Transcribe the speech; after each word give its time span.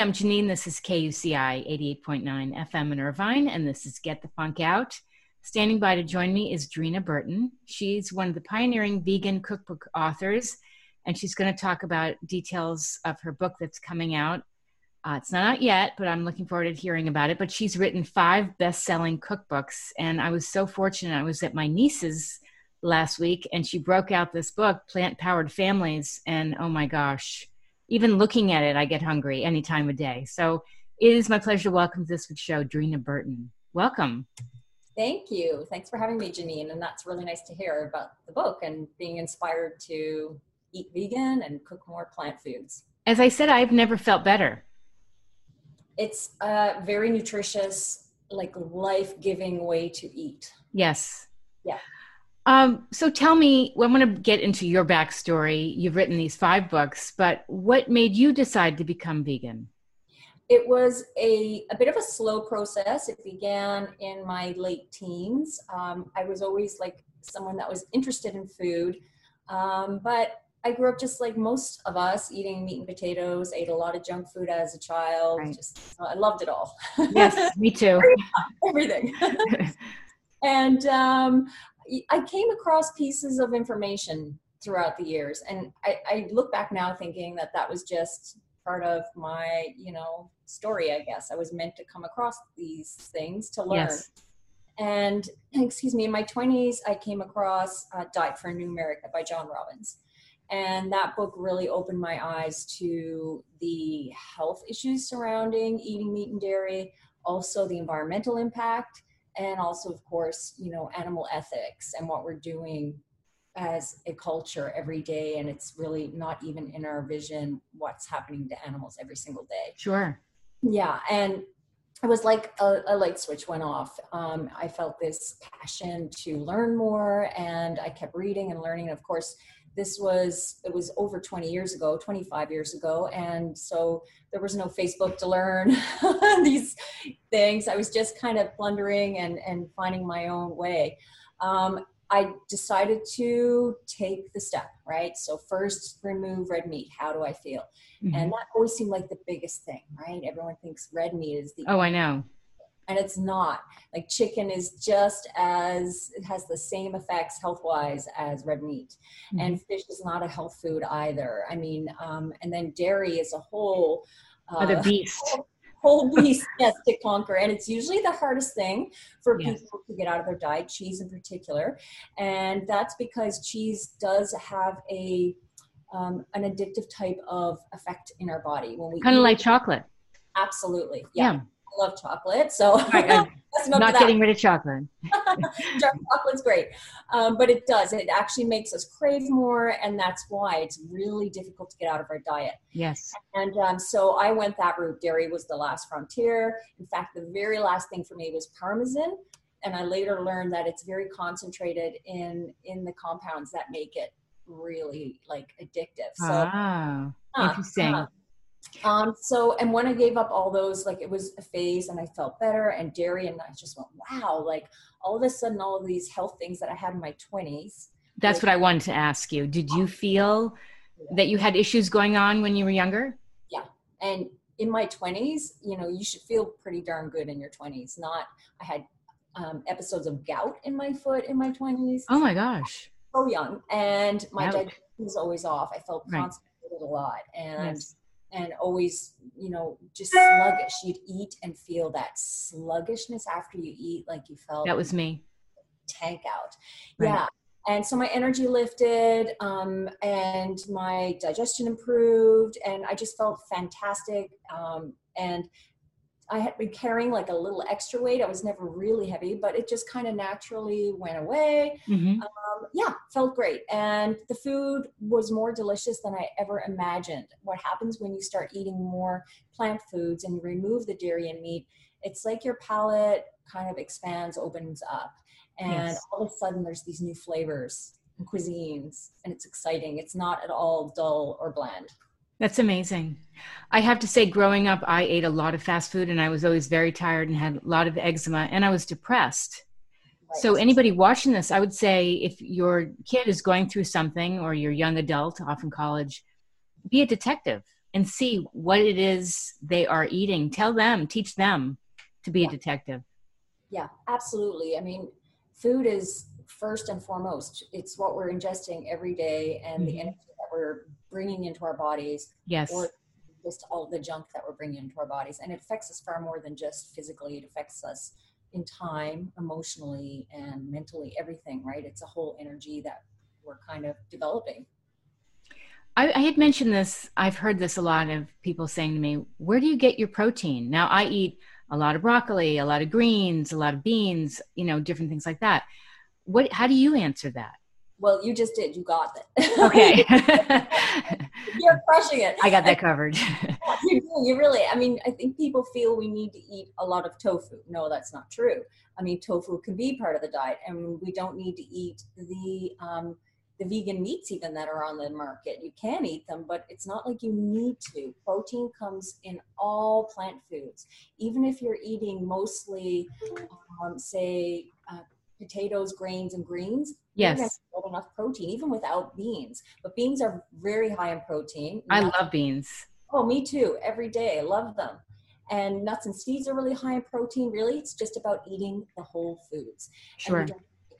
I'm 0.00 0.14
Janine. 0.14 0.48
This 0.48 0.66
is 0.66 0.80
KUCI 0.80 2.00
88.9 2.06 2.24
FM 2.72 2.92
in 2.92 3.00
Irvine, 3.00 3.48
and 3.48 3.68
this 3.68 3.84
is 3.84 3.98
Get 3.98 4.22
the 4.22 4.28
Funk 4.28 4.58
Out. 4.58 4.98
Standing 5.42 5.78
by 5.78 5.94
to 5.94 6.02
join 6.02 6.32
me 6.32 6.54
is 6.54 6.70
Dreena 6.70 7.04
Burton. 7.04 7.52
She's 7.66 8.10
one 8.10 8.28
of 8.28 8.34
the 8.34 8.40
pioneering 8.40 9.04
vegan 9.04 9.42
cookbook 9.42 9.90
authors, 9.94 10.56
and 11.04 11.18
she's 11.18 11.34
going 11.34 11.54
to 11.54 11.60
talk 11.60 11.82
about 11.82 12.14
details 12.24 12.98
of 13.04 13.20
her 13.20 13.32
book 13.32 13.56
that's 13.60 13.78
coming 13.78 14.14
out. 14.14 14.42
Uh, 15.04 15.16
it's 15.18 15.32
not 15.32 15.44
out 15.44 15.60
yet, 15.60 15.92
but 15.98 16.08
I'm 16.08 16.24
looking 16.24 16.46
forward 16.46 16.64
to 16.64 16.72
hearing 16.72 17.06
about 17.06 17.28
it. 17.28 17.36
But 17.36 17.52
she's 17.52 17.76
written 17.76 18.02
five 18.02 18.56
best 18.56 18.84
selling 18.84 19.20
cookbooks, 19.20 19.90
and 19.98 20.18
I 20.18 20.30
was 20.30 20.48
so 20.48 20.66
fortunate. 20.66 21.14
I 21.14 21.24
was 21.24 21.42
at 21.42 21.52
my 21.52 21.66
niece's 21.66 22.40
last 22.80 23.18
week, 23.18 23.46
and 23.52 23.66
she 23.66 23.76
broke 23.76 24.12
out 24.12 24.32
this 24.32 24.50
book, 24.50 24.80
Plant 24.88 25.18
Powered 25.18 25.52
Families, 25.52 26.22
and 26.26 26.56
oh 26.58 26.70
my 26.70 26.86
gosh 26.86 27.49
even 27.90 28.16
looking 28.16 28.52
at 28.52 28.62
it, 28.62 28.76
I 28.76 28.86
get 28.86 29.02
hungry 29.02 29.44
any 29.44 29.60
time 29.60 29.90
of 29.90 29.96
day. 29.96 30.24
So 30.26 30.62
it 31.00 31.12
is 31.12 31.28
my 31.28 31.38
pleasure 31.38 31.64
to 31.64 31.70
welcome 31.72 32.04
to 32.04 32.08
this 32.08 32.28
week's 32.30 32.40
show, 32.40 32.64
Dreena 32.64 33.02
Burton. 33.02 33.50
Welcome. 33.72 34.26
Thank 34.96 35.30
you. 35.30 35.66
Thanks 35.70 35.90
for 35.90 35.98
having 35.98 36.16
me, 36.16 36.30
Janine. 36.30 36.70
And 36.70 36.80
that's 36.80 37.04
really 37.04 37.24
nice 37.24 37.42
to 37.42 37.54
hear 37.54 37.88
about 37.88 38.10
the 38.26 38.32
book 38.32 38.60
and 38.62 38.86
being 38.98 39.16
inspired 39.16 39.80
to 39.88 40.40
eat 40.72 40.86
vegan 40.94 41.42
and 41.42 41.64
cook 41.64 41.80
more 41.88 42.10
plant 42.14 42.40
foods. 42.40 42.84
As 43.06 43.18
I 43.18 43.28
said, 43.28 43.48
I've 43.48 43.72
never 43.72 43.96
felt 43.96 44.24
better. 44.24 44.64
It's 45.98 46.30
a 46.40 46.82
very 46.84 47.10
nutritious, 47.10 48.08
like 48.30 48.52
life 48.56 49.20
giving 49.20 49.64
way 49.64 49.88
to 49.88 50.06
eat. 50.14 50.52
Yes. 50.72 51.26
Yeah. 51.64 51.78
Um, 52.46 52.86
so 52.90 53.10
tell 53.10 53.34
me, 53.34 53.72
well, 53.76 53.88
I'm 53.88 53.94
going 53.94 54.14
to 54.14 54.20
get 54.20 54.40
into 54.40 54.66
your 54.66 54.84
backstory. 54.84 55.74
You've 55.76 55.96
written 55.96 56.16
these 56.16 56.36
five 56.36 56.70
books, 56.70 57.12
but 57.16 57.44
what 57.48 57.88
made 57.88 58.14
you 58.14 58.32
decide 58.32 58.78
to 58.78 58.84
become 58.84 59.22
vegan? 59.22 59.68
It 60.48 60.66
was 60.66 61.04
a, 61.16 61.64
a 61.70 61.76
bit 61.76 61.86
of 61.86 61.96
a 61.96 62.02
slow 62.02 62.40
process. 62.40 63.08
It 63.08 63.22
began 63.22 63.88
in 64.00 64.26
my 64.26 64.54
late 64.56 64.90
teens. 64.90 65.60
Um, 65.72 66.10
I 66.16 66.24
was 66.24 66.42
always 66.42 66.80
like 66.80 67.04
someone 67.20 67.56
that 67.56 67.68
was 67.68 67.84
interested 67.92 68.34
in 68.34 68.48
food, 68.48 68.96
um, 69.48 70.00
but 70.02 70.42
I 70.64 70.72
grew 70.72 70.88
up 70.90 70.98
just 70.98 71.20
like 71.20 71.36
most 71.36 71.80
of 71.86 71.96
us, 71.96 72.30
eating 72.30 72.64
meat 72.64 72.78
and 72.78 72.86
potatoes. 72.86 73.52
Ate 73.54 73.68
a 73.68 73.74
lot 73.74 73.96
of 73.96 74.04
junk 74.04 74.28
food 74.28 74.48
as 74.48 74.74
a 74.74 74.78
child. 74.78 75.38
Right. 75.38 75.54
Just 75.54 75.94
I 75.98 76.14
loved 76.14 76.42
it 76.42 76.48
all. 76.48 76.76
Yes, 77.12 77.56
me 77.56 77.70
too. 77.70 78.00
Everything. 78.68 79.14
and 80.42 80.84
um, 80.86 81.46
I 82.10 82.20
came 82.22 82.50
across 82.50 82.92
pieces 82.92 83.38
of 83.38 83.54
information 83.54 84.38
throughout 84.62 84.98
the 84.98 85.04
years, 85.04 85.42
and 85.48 85.72
I, 85.84 85.96
I 86.06 86.28
look 86.32 86.52
back 86.52 86.72
now 86.72 86.94
thinking 86.94 87.34
that 87.36 87.52
that 87.54 87.68
was 87.68 87.82
just 87.82 88.38
part 88.64 88.84
of 88.84 89.02
my, 89.16 89.66
you 89.76 89.92
know, 89.92 90.30
story. 90.44 90.92
I 90.92 91.00
guess 91.00 91.30
I 91.32 91.34
was 91.34 91.52
meant 91.52 91.76
to 91.76 91.84
come 91.84 92.04
across 92.04 92.36
these 92.56 93.10
things 93.12 93.50
to 93.50 93.62
learn. 93.62 93.88
Yes. 93.88 94.10
And 94.78 95.28
excuse 95.54 95.94
me, 95.94 96.04
in 96.04 96.10
my 96.10 96.22
20s, 96.22 96.76
I 96.86 96.94
came 96.94 97.20
across 97.20 97.86
uh, 97.92 98.04
Diet 98.12 98.38
for 98.38 98.48
a 98.48 98.54
New 98.54 98.68
America 98.70 99.08
by 99.12 99.22
John 99.22 99.48
Robbins. 99.48 99.98
And 100.50 100.92
that 100.92 101.14
book 101.16 101.34
really 101.36 101.68
opened 101.68 102.00
my 102.00 102.24
eyes 102.24 102.64
to 102.78 103.44
the 103.60 104.10
health 104.36 104.62
issues 104.68 105.08
surrounding 105.08 105.78
eating 105.78 106.12
meat 106.12 106.30
and 106.30 106.40
dairy, 106.40 106.92
also 107.24 107.68
the 107.68 107.78
environmental 107.78 108.36
impact, 108.36 109.02
and 109.38 109.58
also 109.58 109.90
of 109.90 110.04
course 110.04 110.54
you 110.58 110.70
know 110.70 110.90
animal 110.96 111.26
ethics 111.32 111.94
and 111.98 112.08
what 112.08 112.24
we're 112.24 112.34
doing 112.34 112.94
as 113.56 114.00
a 114.06 114.14
culture 114.14 114.72
every 114.76 115.02
day 115.02 115.38
and 115.38 115.48
it's 115.48 115.74
really 115.76 116.12
not 116.14 116.42
even 116.42 116.70
in 116.70 116.84
our 116.84 117.02
vision 117.02 117.60
what's 117.76 118.08
happening 118.08 118.48
to 118.48 118.66
animals 118.66 118.96
every 119.00 119.16
single 119.16 119.44
day. 119.44 119.74
Sure. 119.76 120.20
Yeah 120.62 121.00
and 121.10 121.42
it 122.02 122.06
was 122.06 122.24
like 122.24 122.54
a, 122.60 122.80
a 122.86 122.96
light 122.96 123.18
switch 123.18 123.46
went 123.48 123.62
off. 123.62 123.98
Um, 124.12 124.50
i 124.56 124.68
felt 124.68 124.98
this 125.00 125.36
passion 125.52 126.08
to 126.22 126.36
learn 126.38 126.76
more 126.76 127.30
and 127.36 127.78
i 127.80 127.88
kept 127.88 128.14
reading 128.14 128.52
and 128.52 128.60
learning 128.60 128.90
of 128.90 129.02
course 129.02 129.36
this 129.80 129.98
was 129.98 130.60
it 130.62 130.74
was 130.74 130.92
over 130.98 131.18
20 131.18 131.50
years 131.50 131.74
ago 131.74 131.98
25 132.02 132.50
years 132.50 132.74
ago 132.74 133.06
and 133.06 133.56
so 133.56 134.02
there 134.30 134.42
was 134.42 134.54
no 134.54 134.66
facebook 134.66 135.16
to 135.16 135.26
learn 135.26 135.74
these 136.44 136.76
things. 137.30 137.66
I 137.66 137.76
was 137.76 137.88
just 137.90 138.20
kind 138.20 138.38
of 138.38 138.54
plundering 138.54 139.18
and 139.18 139.38
and 139.38 139.68
finding 139.74 140.06
my 140.06 140.28
own 140.28 140.56
way. 140.56 140.98
Um, 141.40 141.86
i 142.12 142.32
decided 142.48 143.00
to 143.14 143.76
take 143.86 144.32
the 144.34 144.40
step 144.40 144.68
right? 144.86 145.16
So 145.16 145.38
first 145.48 146.00
remove 146.02 146.50
red 146.50 146.66
meat. 146.66 146.88
How 146.98 147.12
do 147.12 147.22
i 147.22 147.32
feel? 147.32 147.64
Mm-hmm. 148.02 148.14
and 148.16 148.32
that 148.32 148.46
always 148.54 148.72
seemed 148.72 148.90
like 148.90 149.08
the 149.08 149.22
biggest 149.26 149.64
thing 149.64 149.82
right? 150.02 150.20
Everyone 150.30 150.56
thinks 150.62 150.88
red 150.92 151.14
meat 151.14 151.36
is 151.36 151.54
the 151.54 151.64
oh 151.68 151.80
i 151.80 151.90
know 151.90 152.24
and 152.90 152.98
it's 152.98 153.16
not. 153.16 153.60
Like 153.94 154.08
chicken 154.08 154.50
is 154.50 154.72
just 154.72 155.28
as 155.36 156.10
it 156.16 156.24
has 156.24 156.46
the 156.46 156.58
same 156.58 156.94
effects 156.94 157.40
health 157.40 157.60
wise 157.64 158.06
as 158.18 158.44
red 158.44 158.62
meat. 158.62 158.96
Mm-hmm. 159.32 159.40
and 159.40 159.62
fish 159.62 159.82
is 159.88 160.02
not 160.04 160.24
a 160.24 160.28
health 160.28 160.58
food 160.60 160.82
either. 160.90 161.44
I 161.48 161.54
mean 161.54 161.88
um, 162.04 162.32
and 162.42 162.52
then 162.52 162.72
dairy 162.76 163.18
is 163.18 163.32
a 163.32 163.38
whole 163.38 164.04
uh, 164.48 164.82
beast. 164.82 165.22
whole, 165.24 165.48
whole 165.80 166.14
beast 166.14 166.46
yes 166.58 166.74
to 166.86 166.96
conquer. 166.98 167.36
And 167.36 167.52
it's 167.52 167.68
usually 167.68 168.00
the 168.00 168.12
hardest 168.12 168.54
thing 168.54 168.90
for 169.22 169.40
yes. 169.40 169.60
people 169.60 169.80
to 169.88 169.94
get 169.94 170.08
out 170.08 170.20
of 170.20 170.26
their 170.26 170.38
diet 170.38 170.68
cheese 170.68 171.00
in 171.00 171.08
particular. 171.08 171.78
And 172.18 172.64
that's 172.66 172.96
because 172.98 173.46
cheese 173.46 173.94
does 174.00 174.34
have 174.34 174.78
a 174.90 175.34
um, 175.92 176.24
an 176.34 176.42
addictive 176.42 176.88
type 176.96 177.16
of 177.28 177.58
effect 177.72 178.12
in 178.20 178.30
our 178.30 178.42
body. 178.42 178.76
When 178.76 178.92
we 178.92 179.00
kind 179.00 179.16
of 179.16 179.22
like 179.22 179.38
chocolate. 179.38 179.84
Absolutely. 180.36 181.04
Yeah. 181.14 181.32
yeah 181.32 181.40
love 181.78 182.00
chocolate, 182.00 182.52
so 182.52 182.76
right, 182.92 183.28
not 183.68 183.98
getting 183.98 184.18
rid 184.20 184.30
of 184.30 184.38
chocolate. 184.38 184.84
Chocolate's 185.80 186.42
great, 186.42 186.68
um, 187.12 187.36
but 187.36 187.50
it 187.50 187.66
does. 187.66 187.92
It 187.92 188.08
actually 188.08 188.44
makes 188.44 188.72
us 188.72 188.84
crave 188.84 189.28
more, 189.28 189.76
and 189.82 189.98
that's 189.98 190.26
why 190.28 190.56
it's 190.58 190.80
really 190.90 191.30
difficult 191.30 191.70
to 191.70 191.76
get 191.78 191.92
out 191.92 192.00
of 192.00 192.06
our 192.10 192.18
diet. 192.18 192.54
Yes. 192.72 193.12
And 193.34 193.56
um, 193.58 193.78
so 193.78 194.12
I 194.12 194.32
went 194.32 194.56
that 194.58 194.78
route. 194.78 195.00
Dairy 195.00 195.30
was 195.30 195.46
the 195.46 195.56
last 195.56 195.88
frontier. 195.88 196.56
In 196.78 196.86
fact, 196.86 197.14
the 197.14 197.28
very 197.32 197.58
last 197.58 197.88
thing 197.88 198.04
for 198.04 198.14
me 198.14 198.30
was 198.32 198.46
parmesan, 198.58 199.16
and 199.64 199.74
I 199.74 199.84
later 199.84 200.22
learned 200.22 200.52
that 200.52 200.66
it's 200.66 200.84
very 200.84 201.08
concentrated 201.08 201.94
in 202.04 202.52
in 202.64 202.84
the 202.84 202.92
compounds 202.92 203.50
that 203.52 203.64
make 203.70 203.96
it 203.96 204.12
really 204.46 205.20
like 205.28 205.48
addictive. 205.62 206.12
So, 206.14 206.50
ah, 206.52 207.12
uh, 207.36 207.48
interesting. 207.48 207.94
Uh, 207.94 208.06
um, 208.84 209.14
so, 209.20 209.56
and 209.56 209.72
when 209.72 209.86
I 209.86 209.92
gave 209.92 210.16
up 210.16 210.30
all 210.30 210.50
those, 210.50 210.86
like 210.86 211.00
it 211.00 211.08
was 211.08 211.32
a 211.38 211.42
phase 211.42 211.88
and 211.88 211.98
I 211.98 212.06
felt 212.16 212.38
better 212.38 212.70
and 212.70 212.92
dairy, 212.92 213.26
and 213.26 213.40
I 213.40 213.52
just 213.54 213.76
went, 213.76 213.88
wow, 214.10 214.42
like 214.44 214.66
all 215.02 215.16
of 215.16 215.22
a 215.22 215.30
sudden, 215.30 215.60
all 215.60 215.76
of 215.76 215.86
these 215.86 216.08
health 216.08 216.36
things 216.38 216.58
that 216.60 216.68
I 216.68 216.74
had 216.74 216.94
in 216.94 217.00
my 217.00 217.14
20s. 217.32 217.88
That's 218.18 218.38
like, 218.38 218.42
what 218.42 218.52
I 218.52 218.56
wanted 218.56 218.82
to 218.82 218.92
ask 218.92 219.32
you. 219.32 219.46
Did 219.46 219.70
you 219.70 219.86
feel 219.86 220.54
that 221.14 221.28
you 221.28 221.38
had 221.38 221.56
issues 221.56 221.88
going 221.88 222.16
on 222.16 222.42
when 222.42 222.54
you 222.54 222.64
were 222.64 222.70
younger? 222.70 223.18
Yeah. 223.50 223.64
And 224.02 224.26
in 224.58 224.70
my 224.70 224.86
20s, 224.86 225.54
you 225.62 225.76
know, 225.78 225.88
you 225.88 226.04
should 226.04 226.22
feel 226.22 226.52
pretty 226.62 226.82
darn 226.82 227.08
good 227.08 227.28
in 227.28 227.40
your 227.40 227.50
20s. 227.50 227.98
Not, 227.98 228.26
I 228.60 228.64
had 228.64 228.84
um, 229.36 229.62
episodes 229.68 230.06
of 230.06 230.26
gout 230.26 230.56
in 230.64 230.76
my 230.76 230.92
foot 230.92 231.24
in 231.24 231.38
my 231.38 231.50
20s. 231.50 232.02
Oh 232.10 232.18
my 232.18 232.34
gosh. 232.34 232.90
So 233.14 233.26
young. 233.26 233.62
And 233.70 234.26
my 234.32 234.46
digestion 234.46 234.80
was 234.98 235.16
always 235.16 235.44
off. 235.44 235.70
I 235.74 235.78
felt 235.80 236.08
constipated 236.10 236.72
right. 236.72 236.82
a 236.82 236.84
lot. 236.84 237.20
And, 237.34 237.76
yes 237.76 237.96
and 238.32 238.52
always, 238.60 239.14
you 239.36 239.50
know, 239.50 239.78
just 239.94 240.12
sluggish. 240.12 240.72
You'd 240.84 240.98
eat 241.08 241.34
and 241.42 241.56
feel 241.58 241.90
that 241.92 242.10
sluggishness 242.16 243.24
after 243.26 243.58
you 243.58 243.74
eat, 243.78 244.04
like 244.08 244.22
you 244.28 244.36
felt 244.48 244.66
that 244.66 244.76
was 244.76 244.92
me. 244.92 245.24
Tank 245.88 246.22
out. 246.26 246.54
Right. 246.98 247.08
Yeah. 247.08 247.26
And 247.68 247.84
so 247.84 247.94
my 247.94 248.06
energy 248.06 248.46
lifted, 248.46 249.34
um, 249.40 249.88
and 250.02 250.58
my 250.70 251.18
digestion 251.20 251.66
improved, 251.66 252.56
and 252.66 252.84
I 252.86 252.94
just 252.94 253.16
felt 253.18 253.38
fantastic. 253.52 254.30
Um, 254.56 254.94
and 255.18 255.44
I 256.30 256.38
had 256.38 256.56
been 256.58 256.68
carrying 256.68 257.10
like 257.10 257.28
a 257.28 257.34
little 257.34 257.64
extra 257.68 258.00
weight. 258.00 258.22
I 258.22 258.28
was 258.28 258.44
never 258.44 258.64
really 258.66 259.08
heavy, 259.08 259.34
but 259.34 259.56
it 259.56 259.68
just 259.68 259.88
kind 259.88 260.06
of 260.06 260.14
naturally 260.14 260.92
went 260.96 261.18
away. 261.18 261.80
Mm-hmm. 261.88 262.22
Um, 262.22 262.66
yeah, 262.72 262.94
felt 263.12 263.34
great. 263.34 263.62
And 263.70 264.16
the 264.28 264.36
food 264.36 264.84
was 265.00 265.32
more 265.32 265.52
delicious 265.52 266.00
than 266.00 266.14
I 266.14 266.28
ever 266.38 266.62
imagined. 266.68 267.26
What 267.42 267.58
happens 267.58 267.98
when 268.00 268.14
you 268.14 268.22
start 268.22 268.50
eating 268.54 268.80
more 268.80 269.24
plant 269.52 269.80
foods 269.90 270.24
and 270.24 270.34
you 270.34 270.40
remove 270.40 270.86
the 270.86 270.94
dairy 270.94 271.30
and 271.30 271.42
meat? 271.42 271.66
It's 272.02 272.24
like 272.24 272.44
your 272.44 272.54
palate 272.56 273.24
kind 273.50 273.68
of 273.68 273.78
expands, 273.78 274.38
opens 274.38 274.82
up. 274.90 275.12
And 275.58 275.72
yes. 275.72 276.00
all 276.12 276.22
of 276.22 276.28
a 276.28 276.36
sudden, 276.36 276.62
there's 276.62 276.82
these 276.82 277.00
new 277.00 277.14
flavors 277.14 277.94
and 278.18 278.26
cuisines, 278.26 279.10
and 279.24 279.32
it's 279.32 279.46
exciting. 279.46 279.98
It's 279.98 280.14
not 280.14 280.42
at 280.44 280.50
all 280.50 280.92
dull 280.96 281.36
or 281.40 281.52
bland. 281.52 281.88
That's 282.40 282.58
amazing. 282.58 283.18
I 283.70 283.80
have 283.80 283.98
to 284.00 284.08
say, 284.08 284.26
growing 284.26 284.66
up, 284.66 284.82
I 284.86 285.02
ate 285.02 285.24
a 285.24 285.30
lot 285.30 285.54
of 285.54 285.62
fast 285.62 285.92
food 285.92 286.08
and 286.08 286.20
I 286.20 286.30
was 286.30 286.44
always 286.44 286.66
very 286.66 286.90
tired 286.90 287.28
and 287.28 287.36
had 287.36 287.56
a 287.56 287.68
lot 287.68 287.86
of 287.86 287.96
eczema 287.98 288.48
and 288.50 288.64
I 288.64 288.70
was 288.70 288.86
depressed. 288.86 289.64
Right. 290.28 290.42
So, 290.42 290.54
anybody 290.54 290.90
watching 290.90 291.32
this, 291.32 291.50
I 291.50 291.60
would 291.60 291.74
say 291.74 292.12
if 292.12 292.40
your 292.40 292.90
kid 293.04 293.28
is 293.28 293.42
going 293.42 293.68
through 293.68 293.84
something 293.84 294.40
or 294.40 294.54
your 294.54 294.72
young 294.72 294.96
adult, 294.96 295.40
often 295.40 295.70
college, 295.70 296.24
be 296.90 297.02
a 297.02 297.06
detective. 297.06 297.62
and 297.92 298.08
see 298.08 298.46
what 298.52 298.78
it 298.78 298.98
is 298.98 299.54
they 299.60 299.84
are 299.86 300.06
eating. 300.10 300.48
Tell 300.48 300.72
them, 300.72 301.06
teach 301.06 301.34
them 301.34 301.76
to 302.24 302.30
be 302.30 302.42
yeah. 302.42 302.46
a 302.46 302.50
detective. 302.50 303.02
Yeah, 303.70 303.88
absolutely. 304.08 304.78
I 304.78 304.80
mean, 304.80 305.08
food 305.54 305.86
is 305.86 306.26
first 306.46 306.88
and 306.88 307.02
foremost. 307.02 307.64
It's 307.72 307.98
what 307.98 308.14
we're 308.14 308.32
ingesting 308.32 308.84
every 308.90 309.14
day 309.14 309.60
and 309.64 309.82
mm-hmm. 309.82 309.86
the 309.86 310.00
energy 310.00 310.28
that 310.38 310.48
we're 310.52 310.86
bringing 311.10 311.44
into 311.44 311.64
our 311.64 311.76
bodies. 311.76 312.34
Yes. 312.46 312.72
Or 312.72 312.90
just 313.42 313.64
all 313.70 313.88
the 313.88 313.98
junk 313.98 314.26
that 314.34 314.42
we're 314.46 314.54
bringing 314.54 314.78
into 314.78 314.98
our 314.98 315.06
bodies. 315.06 315.40
And 315.42 315.52
it 315.52 315.60
affects 315.60 315.90
us 315.90 316.00
far 316.00 316.20
more 316.20 316.40
than 316.42 316.56
just 316.56 316.94
physically. 316.94 317.38
It 317.38 317.44
affects 317.44 317.82
us 317.84 318.12
in 318.52 318.64
time, 318.64 319.32
emotionally, 319.38 320.26
and 320.32 320.70
mentally, 320.70 321.14
everything, 321.18 321.64
right? 321.64 321.84
It's 321.84 322.02
a 322.02 322.06
whole 322.06 322.36
energy 322.40 322.82
that 322.84 323.02
we're 323.44 323.58
kind 323.66 323.86
of 323.86 323.96
developing. 324.10 324.66
I, 325.96 326.12
I, 326.12 326.20
had 326.20 326.38
mentioned 326.38 326.72
this. 326.72 327.10
I've 327.16 327.36
heard 327.36 327.58
this 327.58 327.76
a 327.76 327.82
lot 327.82 328.08
of 328.08 328.26
people 328.42 328.68
saying 328.68 328.94
to 328.94 329.00
me, 329.00 329.24
Where 329.38 329.60
do 329.60 329.66
you 329.66 329.76
get 329.76 329.98
your 329.98 330.08
protein? 330.08 330.70
Now, 330.70 330.86
I 330.88 331.04
eat 331.04 331.38
a 331.70 331.76
lot 331.76 331.96
of 331.96 332.02
broccoli, 332.02 332.58
a 332.58 332.64
lot 332.64 332.82
of 332.82 332.90
greens, 332.90 333.52
a 333.52 333.58
lot 333.58 333.74
of 333.74 333.82
beans, 333.82 334.40
you 334.54 334.64
know, 334.64 334.80
different 334.80 335.10
things 335.10 335.26
like 335.26 335.40
that. 335.40 335.64
What, 336.24 336.52
how 336.52 336.66
do 336.66 336.74
you 336.74 336.94
answer 336.94 337.30
that? 337.30 337.54
Well, 338.00 338.24
you 338.24 338.34
just 338.34 338.54
did. 338.54 338.74
You 338.74 338.82
got 338.82 339.16
it. 339.16 339.58
Okay. 339.58 340.04
You're 341.60 341.80
crushing 341.86 342.20
it. 342.20 342.36
I 342.42 342.48
got 342.48 342.64
that 342.64 342.78
covered. 342.78 343.16
you 343.84 344.00
You 344.24 344.38
really. 344.38 344.62
I 344.72 344.74
mean, 344.74 344.98
I 345.06 345.10
think 345.10 345.36
people 345.36 345.64
feel 345.74 345.96
we 345.96 346.08
need 346.08 346.32
to 346.32 346.38
eat 346.38 346.68
a 346.78 346.84
lot 346.84 347.04
of 347.04 347.18
tofu. 347.18 347.56
No, 347.68 347.90
that's 347.90 348.12
not 348.12 348.30
true. 348.30 348.62
I 348.98 349.02
mean, 349.02 349.20
tofu 349.20 349.60
can 349.60 349.76
be 349.76 349.98
part 349.98 350.16
of 350.16 350.22
the 350.22 350.28
diet, 350.28 350.58
and 350.66 350.98
we 351.02 351.12
don't 351.12 351.36
need 351.36 351.56
to 351.56 351.62
eat 351.62 352.02
the 352.16 352.72
um, 352.80 353.16
the 353.58 353.66
vegan 353.66 354.02
meats 354.02 354.32
even 354.32 354.54
that 354.54 354.68
are 354.68 354.82
on 354.82 354.96
the 354.96 355.10
market. 355.10 355.58
You 355.62 355.70
can 355.80 356.06
eat 356.06 356.26
them, 356.26 356.46
but 356.48 356.64
it's 356.70 356.86
not 356.86 357.06
like 357.06 357.22
you 357.22 357.32
need 357.34 357.76
to. 357.94 358.14
Protein 358.24 358.70
comes 358.78 359.18
in 359.24 359.38
all 359.58 360.10
plant 360.14 360.38
foods. 360.50 360.86
Even 361.18 361.44
if 361.44 361.60
you're 361.60 361.78
eating 361.84 362.26
mostly, 362.26 363.06
um, 363.84 363.98
say, 363.98 364.64
potatoes, 365.40 365.92
grains, 365.92 366.34
and 366.34 366.44
greens, 366.44 366.94
yes, 367.14 367.60
enough 367.88 368.14
protein 368.14 368.50
even 368.50 368.70
without 368.70 369.16
beans. 369.16 369.62
But 369.82 369.96
beans 369.96 370.20
are 370.20 370.44
very 370.60 370.90
high 370.90 371.12
in 371.12 371.20
protein. 371.22 371.82
I 371.90 372.00
love 372.00 372.30
beans. 372.30 372.68
Oh, 373.12 373.24
me 373.24 373.42
too. 373.42 373.78
Every 373.82 374.08
day, 374.08 374.38
I 374.38 374.42
love 374.42 374.76
them. 374.76 374.96
And 375.50 375.84
nuts 375.84 376.06
and 376.06 376.14
seeds 376.14 376.46
are 376.46 376.54
really 376.54 376.74
high 376.74 376.94
in 376.94 377.02
protein. 377.02 377.50
Really, 377.50 377.78
it's 377.78 377.94
just 377.94 378.16
about 378.16 378.40
eating 378.48 378.86
the 378.96 379.02
whole 379.02 379.40
foods. 379.50 379.90
Sure 380.18 380.46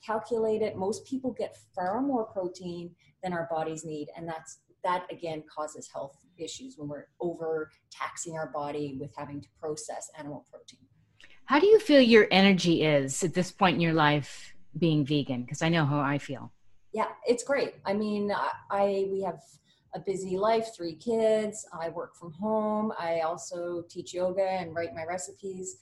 calculate 0.04 0.62
it. 0.62 0.76
Most 0.76 1.04
people 1.04 1.32
get 1.32 1.56
far 1.74 2.00
more 2.00 2.24
protein 2.24 2.94
than 3.22 3.32
our 3.32 3.48
bodies 3.50 3.84
need, 3.84 4.08
and 4.16 4.28
that's 4.28 4.60
that 4.82 5.04
again 5.10 5.42
causes 5.54 5.90
health 5.92 6.16
issues 6.38 6.76
when 6.78 6.88
we're 6.88 7.06
over 7.20 7.70
taxing 7.90 8.34
our 8.36 8.46
body 8.46 8.96
with 8.98 9.10
having 9.16 9.40
to 9.40 9.48
process 9.60 10.10
animal 10.18 10.46
protein. 10.50 10.80
How 11.50 11.58
do 11.58 11.66
you 11.66 11.80
feel 11.80 12.00
your 12.00 12.28
energy 12.30 12.84
is 12.84 13.24
at 13.24 13.34
this 13.34 13.50
point 13.50 13.74
in 13.74 13.80
your 13.80 13.92
life 13.92 14.54
being 14.78 15.04
vegan? 15.04 15.42
Because 15.42 15.62
I 15.62 15.68
know 15.68 15.84
how 15.84 15.98
I 15.98 16.16
feel. 16.16 16.52
Yeah, 16.94 17.08
it's 17.26 17.42
great. 17.42 17.74
I 17.84 17.92
mean, 17.92 18.30
I, 18.30 18.50
I 18.70 19.08
we 19.10 19.20
have 19.22 19.40
a 19.92 19.98
busy 19.98 20.36
life, 20.36 20.68
three 20.76 20.94
kids. 20.94 21.66
I 21.72 21.88
work 21.88 22.14
from 22.14 22.30
home. 22.34 22.92
I 23.00 23.22
also 23.22 23.82
teach 23.90 24.14
yoga 24.14 24.48
and 24.48 24.76
write 24.76 24.94
my 24.94 25.04
recipes 25.04 25.78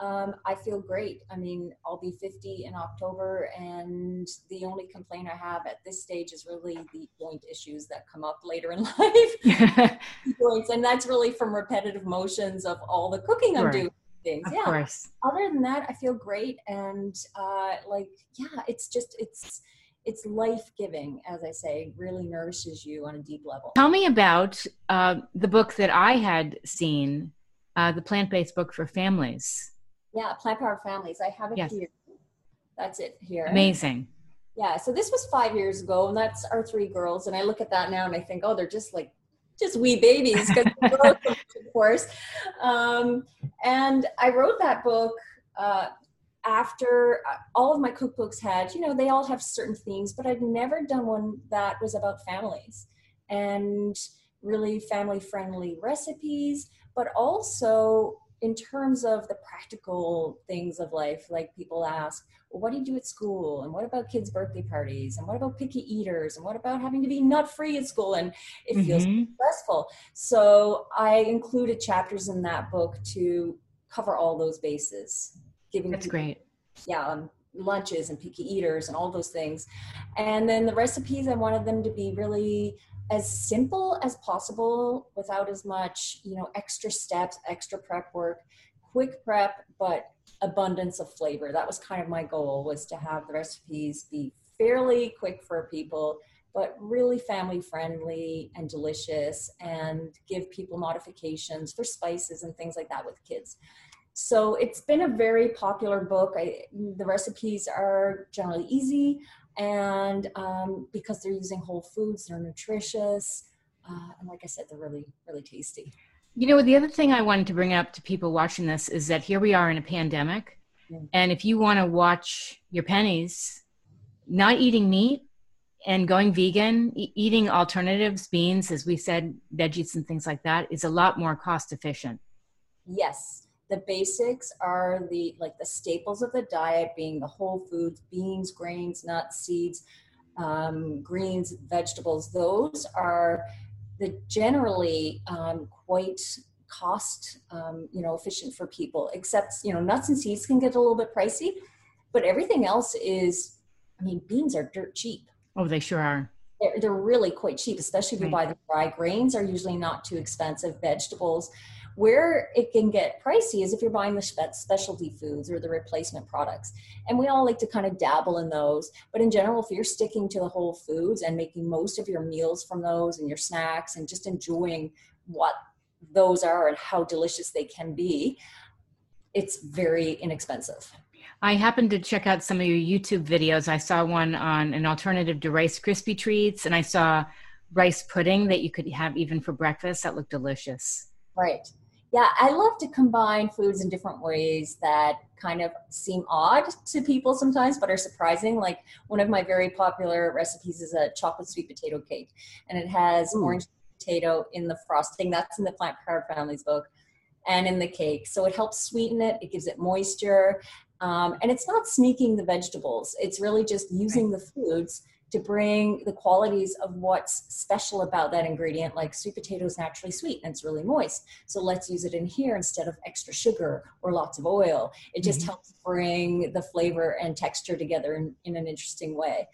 um, 0.00 0.34
I 0.44 0.54
feel 0.54 0.80
great. 0.80 1.22
I 1.30 1.36
mean, 1.36 1.72
I'll 1.86 1.98
be 1.98 2.12
50 2.12 2.64
in 2.64 2.74
October, 2.74 3.50
and 3.58 4.26
the 4.48 4.64
only 4.64 4.86
complaint 4.86 5.28
I 5.32 5.36
have 5.36 5.66
at 5.66 5.78
this 5.84 6.02
stage 6.02 6.32
is 6.32 6.46
really 6.48 6.78
the 6.92 7.08
joint 7.20 7.44
issues 7.50 7.86
that 7.86 8.06
come 8.12 8.24
up 8.24 8.40
later 8.44 8.72
in 8.72 8.82
life. 8.98 9.98
joints, 10.40 10.70
and 10.70 10.82
that's 10.82 11.06
really 11.06 11.30
from 11.30 11.54
repetitive 11.54 12.04
motions 12.04 12.64
of 12.64 12.78
all 12.88 13.10
the 13.10 13.20
cooking 13.20 13.56
I'm 13.56 13.70
doing. 13.70 13.90
Things. 14.24 14.46
Of 14.46 14.52
yeah. 14.52 14.64
course. 14.64 15.08
Other 15.24 15.48
than 15.52 15.62
that, 15.62 15.86
I 15.88 15.94
feel 15.94 16.14
great, 16.14 16.58
and 16.68 17.16
uh, 17.36 17.74
like, 17.88 18.08
yeah, 18.34 18.62
it's 18.68 18.88
just 18.88 19.16
it's 19.18 19.62
it's 20.04 20.26
life 20.26 20.70
giving, 20.76 21.20
as 21.28 21.44
I 21.44 21.52
say, 21.52 21.92
really 21.96 22.26
nourishes 22.26 22.84
you 22.84 23.06
on 23.06 23.16
a 23.16 23.18
deep 23.18 23.42
level. 23.44 23.72
Tell 23.76 23.88
me 23.88 24.06
about 24.06 24.64
uh, 24.88 25.16
the 25.34 25.48
book 25.48 25.74
that 25.74 25.90
I 25.90 26.12
had 26.12 26.58
seen, 26.64 27.32
uh, 27.76 27.92
the 27.92 28.02
plant 28.02 28.30
based 28.30 28.54
book 28.54 28.72
for 28.72 28.86
families. 28.86 29.72
Yeah, 30.14 30.34
Plant 30.34 30.58
Power 30.58 30.80
Families. 30.84 31.18
I 31.24 31.30
have 31.30 31.52
it 31.52 31.58
yes. 31.58 31.72
here. 31.72 31.88
That's 32.76 33.00
it 33.00 33.16
here. 33.20 33.46
Amazing. 33.46 34.08
Yeah, 34.56 34.76
so 34.76 34.92
this 34.92 35.10
was 35.10 35.26
five 35.26 35.56
years 35.56 35.80
ago, 35.80 36.08
and 36.08 36.16
that's 36.16 36.44
our 36.46 36.62
three 36.62 36.88
girls. 36.88 37.26
And 37.26 37.34
I 37.34 37.42
look 37.42 37.60
at 37.60 37.70
that 37.70 37.90
now 37.90 38.04
and 38.04 38.14
I 38.14 38.20
think, 38.20 38.42
oh, 38.44 38.54
they're 38.54 38.68
just 38.68 38.92
like 38.92 39.10
just 39.58 39.78
wee 39.78 39.96
babies, 39.96 40.48
because 40.48 40.72
of 40.82 41.72
course. 41.72 42.06
Um, 42.60 43.24
and 43.64 44.06
I 44.18 44.30
wrote 44.30 44.58
that 44.60 44.84
book 44.84 45.12
uh, 45.58 45.88
after 46.44 47.20
uh, 47.30 47.36
all 47.54 47.74
of 47.74 47.80
my 47.80 47.90
cookbooks 47.90 48.40
had, 48.40 48.74
you 48.74 48.80
know, 48.80 48.94
they 48.94 49.08
all 49.08 49.26
have 49.26 49.42
certain 49.42 49.74
themes, 49.74 50.12
but 50.12 50.26
I'd 50.26 50.42
never 50.42 50.82
done 50.82 51.06
one 51.06 51.38
that 51.50 51.76
was 51.80 51.94
about 51.94 52.24
families 52.24 52.86
and 53.28 53.96
really 54.42 54.80
family 54.80 55.20
friendly 55.20 55.78
recipes, 55.80 56.68
but 56.94 57.08
also 57.16 58.18
in 58.40 58.54
terms 58.54 59.04
of 59.04 59.28
the 59.28 59.36
practical 59.48 60.40
things 60.48 60.80
of 60.80 60.92
life, 60.92 61.26
like 61.30 61.54
people 61.54 61.86
ask, 61.86 62.26
well, 62.52 62.60
what 62.60 62.72
do 62.72 62.78
you 62.78 62.84
do 62.84 62.96
at 62.96 63.06
school? 63.06 63.64
And 63.64 63.72
what 63.72 63.84
about 63.84 64.10
kids' 64.10 64.30
birthday 64.30 64.62
parties? 64.62 65.16
And 65.16 65.26
what 65.26 65.36
about 65.36 65.58
picky 65.58 65.80
eaters? 65.80 66.36
And 66.36 66.44
what 66.44 66.56
about 66.56 66.80
having 66.80 67.02
to 67.02 67.08
be 67.08 67.20
nut 67.20 67.50
free 67.50 67.76
at 67.78 67.86
school? 67.86 68.14
And 68.14 68.32
it 68.66 68.76
mm-hmm. 68.76 68.86
feels 68.86 69.06
stressful. 69.34 69.88
So 70.14 70.86
I 70.96 71.16
included 71.16 71.80
chapters 71.80 72.28
in 72.28 72.42
that 72.42 72.70
book 72.70 72.96
to 73.14 73.58
cover 73.90 74.16
all 74.16 74.36
those 74.36 74.58
bases. 74.58 75.38
Giving 75.72 75.90
That's 75.90 76.06
people, 76.06 76.18
great. 76.18 76.38
Yeah, 76.86 77.06
um, 77.06 77.30
lunches 77.54 78.10
and 78.10 78.20
picky 78.20 78.42
eaters 78.42 78.88
and 78.88 78.96
all 78.96 79.10
those 79.10 79.28
things. 79.28 79.66
And 80.16 80.48
then 80.48 80.66
the 80.66 80.74
recipes, 80.74 81.28
I 81.28 81.34
wanted 81.34 81.64
them 81.64 81.82
to 81.82 81.90
be 81.90 82.14
really 82.16 82.76
as 83.10 83.28
simple 83.28 83.98
as 84.02 84.16
possible 84.16 85.10
without 85.16 85.50
as 85.50 85.64
much 85.64 86.20
you 86.24 86.36
know 86.36 86.48
extra 86.54 86.90
steps 86.90 87.38
extra 87.48 87.78
prep 87.78 88.06
work 88.14 88.38
quick 88.92 89.24
prep 89.24 89.64
but 89.78 90.10
abundance 90.42 91.00
of 91.00 91.12
flavor. 91.14 91.50
That 91.52 91.66
was 91.66 91.78
kind 91.78 92.02
of 92.02 92.08
my 92.08 92.22
goal 92.22 92.64
was 92.64 92.86
to 92.86 92.96
have 92.96 93.26
the 93.26 93.32
recipes 93.32 94.06
be 94.10 94.32
fairly 94.58 95.14
quick 95.18 95.42
for 95.42 95.68
people 95.70 96.18
but 96.54 96.76
really 96.78 97.18
family 97.18 97.62
friendly 97.62 98.50
and 98.56 98.68
delicious 98.68 99.50
and 99.60 100.14
give 100.28 100.50
people 100.50 100.76
modifications 100.76 101.72
for 101.72 101.82
spices 101.82 102.42
and 102.42 102.54
things 102.56 102.74
like 102.76 102.88
that 102.90 103.04
with 103.04 103.22
kids. 103.24 103.56
So 104.12 104.56
it's 104.56 104.82
been 104.82 105.02
a 105.02 105.08
very 105.08 105.50
popular 105.50 106.02
book. 106.04 106.34
I, 106.36 106.64
the 106.72 107.06
recipes 107.06 107.66
are 107.74 108.28
generally 108.32 108.66
easy 108.66 109.20
and 109.58 110.30
um, 110.36 110.88
because 110.92 111.22
they're 111.22 111.32
using 111.32 111.60
whole 111.60 111.82
foods, 111.94 112.26
they're 112.26 112.38
nutritious, 112.38 113.48
uh, 113.88 114.08
and 114.20 114.28
like 114.28 114.40
I 114.44 114.46
said, 114.46 114.66
they're 114.68 114.78
really 114.78 115.06
really 115.26 115.42
tasty. 115.42 115.92
You 116.34 116.46
know, 116.46 116.62
the 116.62 116.76
other 116.76 116.88
thing 116.88 117.12
I 117.12 117.22
wanted 117.22 117.46
to 117.48 117.54
bring 117.54 117.74
up 117.74 117.92
to 117.92 118.02
people 118.02 118.32
watching 118.32 118.66
this 118.66 118.88
is 118.88 119.06
that 119.08 119.22
here 119.22 119.40
we 119.40 119.54
are 119.54 119.70
in 119.70 119.78
a 119.78 119.82
pandemic, 119.82 120.58
mm. 120.90 121.08
and 121.12 121.30
if 121.30 121.44
you 121.44 121.58
want 121.58 121.78
to 121.78 121.86
watch 121.86 122.62
your 122.70 122.84
pennies, 122.84 123.64
not 124.26 124.58
eating 124.58 124.88
meat 124.88 125.22
and 125.86 126.08
going 126.08 126.32
vegan, 126.32 126.92
e- 126.96 127.12
eating 127.14 127.50
alternatives, 127.50 128.28
beans, 128.28 128.70
as 128.70 128.86
we 128.86 128.96
said, 128.96 129.34
veggies 129.54 129.94
and 129.94 130.06
things 130.06 130.26
like 130.26 130.42
that, 130.42 130.66
is 130.70 130.84
a 130.84 130.88
lot 130.88 131.18
more 131.18 131.36
cost 131.36 131.72
efficient. 131.72 132.18
Yes, 132.86 133.48
the 133.72 133.82
basics 133.86 134.52
are 134.60 135.06
the 135.10 135.34
like 135.40 135.56
the 135.58 135.64
staples 135.64 136.20
of 136.20 136.30
the 136.32 136.42
diet 136.50 136.90
being 136.94 137.18
the 137.18 137.26
whole 137.26 137.66
foods 137.70 138.02
beans 138.10 138.52
grains 138.52 139.02
nuts 139.02 139.46
seeds 139.46 139.84
um, 140.36 141.02
greens 141.02 141.54
vegetables 141.68 142.30
those 142.32 142.86
are 142.94 143.44
the 144.02 144.20
generally 144.28 145.22
um, 145.28 145.68
quite 145.86 146.20
cost 146.68 147.38
um, 147.50 147.88
you 147.92 148.02
know 148.02 148.14
efficient 148.14 148.52
for 148.54 148.66
people 148.66 149.10
except 149.14 149.54
you 149.62 149.72
know 149.72 149.80
nuts 149.80 150.08
and 150.08 150.18
seeds 150.18 150.44
can 150.44 150.58
get 150.58 150.74
a 150.74 150.78
little 150.78 150.96
bit 150.96 151.14
pricey 151.14 151.52
but 152.12 152.24
everything 152.24 152.66
else 152.66 152.94
is 152.96 153.58
i 154.00 154.04
mean 154.04 154.20
beans 154.26 154.56
are 154.56 154.70
dirt 154.74 154.94
cheap. 154.94 155.30
Oh 155.54 155.68
they 155.68 155.80
sure 155.80 156.00
are. 156.00 156.30
They're, 156.60 156.80
they're 156.80 156.92
really 156.92 157.30
quite 157.30 157.58
cheap 157.58 157.78
especially 157.78 158.16
if 158.16 158.22
you 158.22 158.34
right. 158.34 158.48
buy 158.48 158.52
the 158.52 158.58
dry. 158.68 158.90
Grains 158.96 159.34
are 159.36 159.44
usually 159.44 159.76
not 159.76 160.04
too 160.04 160.16
expensive. 160.16 160.80
Vegetables 160.80 161.50
where 161.96 162.48
it 162.54 162.72
can 162.72 162.90
get 162.90 163.22
pricey 163.22 163.62
is 163.62 163.72
if 163.72 163.82
you're 163.82 163.90
buying 163.90 164.14
the 164.14 164.50
specialty 164.52 165.10
foods 165.10 165.50
or 165.50 165.60
the 165.60 165.68
replacement 165.68 166.26
products. 166.26 166.72
And 167.08 167.18
we 167.18 167.28
all 167.28 167.44
like 167.44 167.58
to 167.58 167.66
kind 167.66 167.86
of 167.86 167.98
dabble 167.98 168.38
in 168.38 168.48
those. 168.48 168.90
But 169.12 169.20
in 169.20 169.30
general, 169.30 169.62
if 169.62 169.70
you're 169.70 169.84
sticking 169.84 170.28
to 170.30 170.40
the 170.40 170.48
whole 170.48 170.74
foods 170.74 171.22
and 171.22 171.36
making 171.36 171.68
most 171.68 171.98
of 171.98 172.08
your 172.08 172.22
meals 172.22 172.64
from 172.64 172.82
those 172.82 173.18
and 173.18 173.28
your 173.28 173.36
snacks 173.36 173.96
and 173.96 174.08
just 174.08 174.26
enjoying 174.26 174.92
what 175.26 175.54
those 176.14 176.42
are 176.42 176.68
and 176.68 176.76
how 176.76 177.04
delicious 177.04 177.50
they 177.50 177.64
can 177.64 177.94
be, 177.94 178.38
it's 179.34 179.62
very 179.64 180.12
inexpensive. 180.12 180.90
I 181.40 181.54
happened 181.54 181.90
to 181.90 181.98
check 181.98 182.26
out 182.26 182.42
some 182.42 182.60
of 182.60 182.66
your 182.66 182.76
YouTube 182.76 183.24
videos. 183.24 183.66
I 183.66 183.78
saw 183.78 184.04
one 184.04 184.34
on 184.34 184.74
an 184.74 184.86
alternative 184.86 185.40
to 185.40 185.50
Rice 185.50 185.78
Krispie 185.80 186.16
treats, 186.16 186.66
and 186.66 186.74
I 186.74 186.82
saw 186.82 187.24
rice 187.72 188.02
pudding 188.04 188.46
that 188.48 188.60
you 188.60 188.70
could 188.70 188.88
have 188.92 189.16
even 189.16 189.40
for 189.40 189.52
breakfast. 189.52 190.04
That 190.04 190.14
looked 190.14 190.30
delicious. 190.30 191.08
Right. 191.36 191.66
Yeah, 192.12 192.28
I 192.38 192.50
love 192.50 192.76
to 192.80 192.88
combine 192.88 193.48
foods 193.48 193.82
in 193.82 193.88
different 193.88 194.20
ways 194.20 194.76
that 194.82 195.20
kind 195.40 195.62
of 195.62 195.72
seem 195.88 196.24
odd 196.28 196.64
to 196.86 197.00
people 197.00 197.34
sometimes, 197.34 197.78
but 197.78 197.88
are 197.88 197.96
surprising. 197.96 198.56
Like 198.56 198.80
one 199.06 199.18
of 199.18 199.30
my 199.30 199.42
very 199.42 199.70
popular 199.70 200.30
recipes 200.34 200.82
is 200.82 200.92
a 200.92 201.10
chocolate 201.16 201.48
sweet 201.48 201.68
potato 201.68 202.00
cake, 202.00 202.28
and 202.68 202.78
it 202.78 202.86
has 202.86 203.34
Ooh. 203.34 203.44
orange 203.44 203.64
potato 203.98 204.44
in 204.52 204.68
the 204.68 204.76
frosting. 204.86 205.30
That's 205.30 205.58
in 205.58 205.64
the 205.64 205.72
Plant 205.72 205.96
Powered 206.06 206.24
Families 206.28 206.62
book, 206.62 206.90
and 207.48 207.66
in 207.66 207.78
the 207.78 207.88
cake. 207.88 208.26
So 208.26 208.44
it 208.44 208.54
helps 208.54 208.84
sweeten 208.84 209.22
it. 209.22 209.38
It 209.40 209.50
gives 209.50 209.66
it 209.66 209.78
moisture, 209.78 210.60
um, 211.00 211.38
and 211.40 211.50
it's 211.50 211.66
not 211.66 211.86
sneaking 211.86 212.36
the 212.36 212.44
vegetables. 212.44 213.16
It's 213.18 213.40
really 213.40 213.64
just 213.64 213.90
using 213.90 214.30
the 214.30 214.38
foods 214.38 215.02
to 215.32 215.40
bring 215.40 216.02
the 216.04 216.12
qualities 216.12 216.76
of 216.82 216.94
what's 216.94 217.44
special 217.48 218.02
about 218.02 218.30
that 218.30 218.46
ingredient 218.46 218.94
like 218.94 219.14
sweet 219.14 219.34
potato 219.34 219.64
is 219.64 219.78
naturally 219.78 220.12
sweet 220.12 220.40
and 220.44 220.52
it's 220.52 220.64
really 220.64 220.82
moist 220.82 221.24
so 221.46 221.60
let's 221.60 221.90
use 221.90 222.04
it 222.04 222.14
in 222.14 222.26
here 222.26 222.54
instead 222.54 222.86
of 222.86 222.96
extra 223.06 223.32
sugar 223.32 223.82
or 224.02 224.12
lots 224.12 224.38
of 224.38 224.46
oil 224.46 224.92
it 225.14 225.22
just 225.22 225.40
mm-hmm. 225.40 225.48
helps 225.48 225.74
bring 225.84 226.52
the 226.52 226.62
flavor 226.62 227.16
and 227.22 227.36
texture 227.36 227.76
together 227.76 228.14
in, 228.14 228.34
in 228.44 228.56
an 228.56 228.66
interesting 228.66 229.16
way 229.16 229.48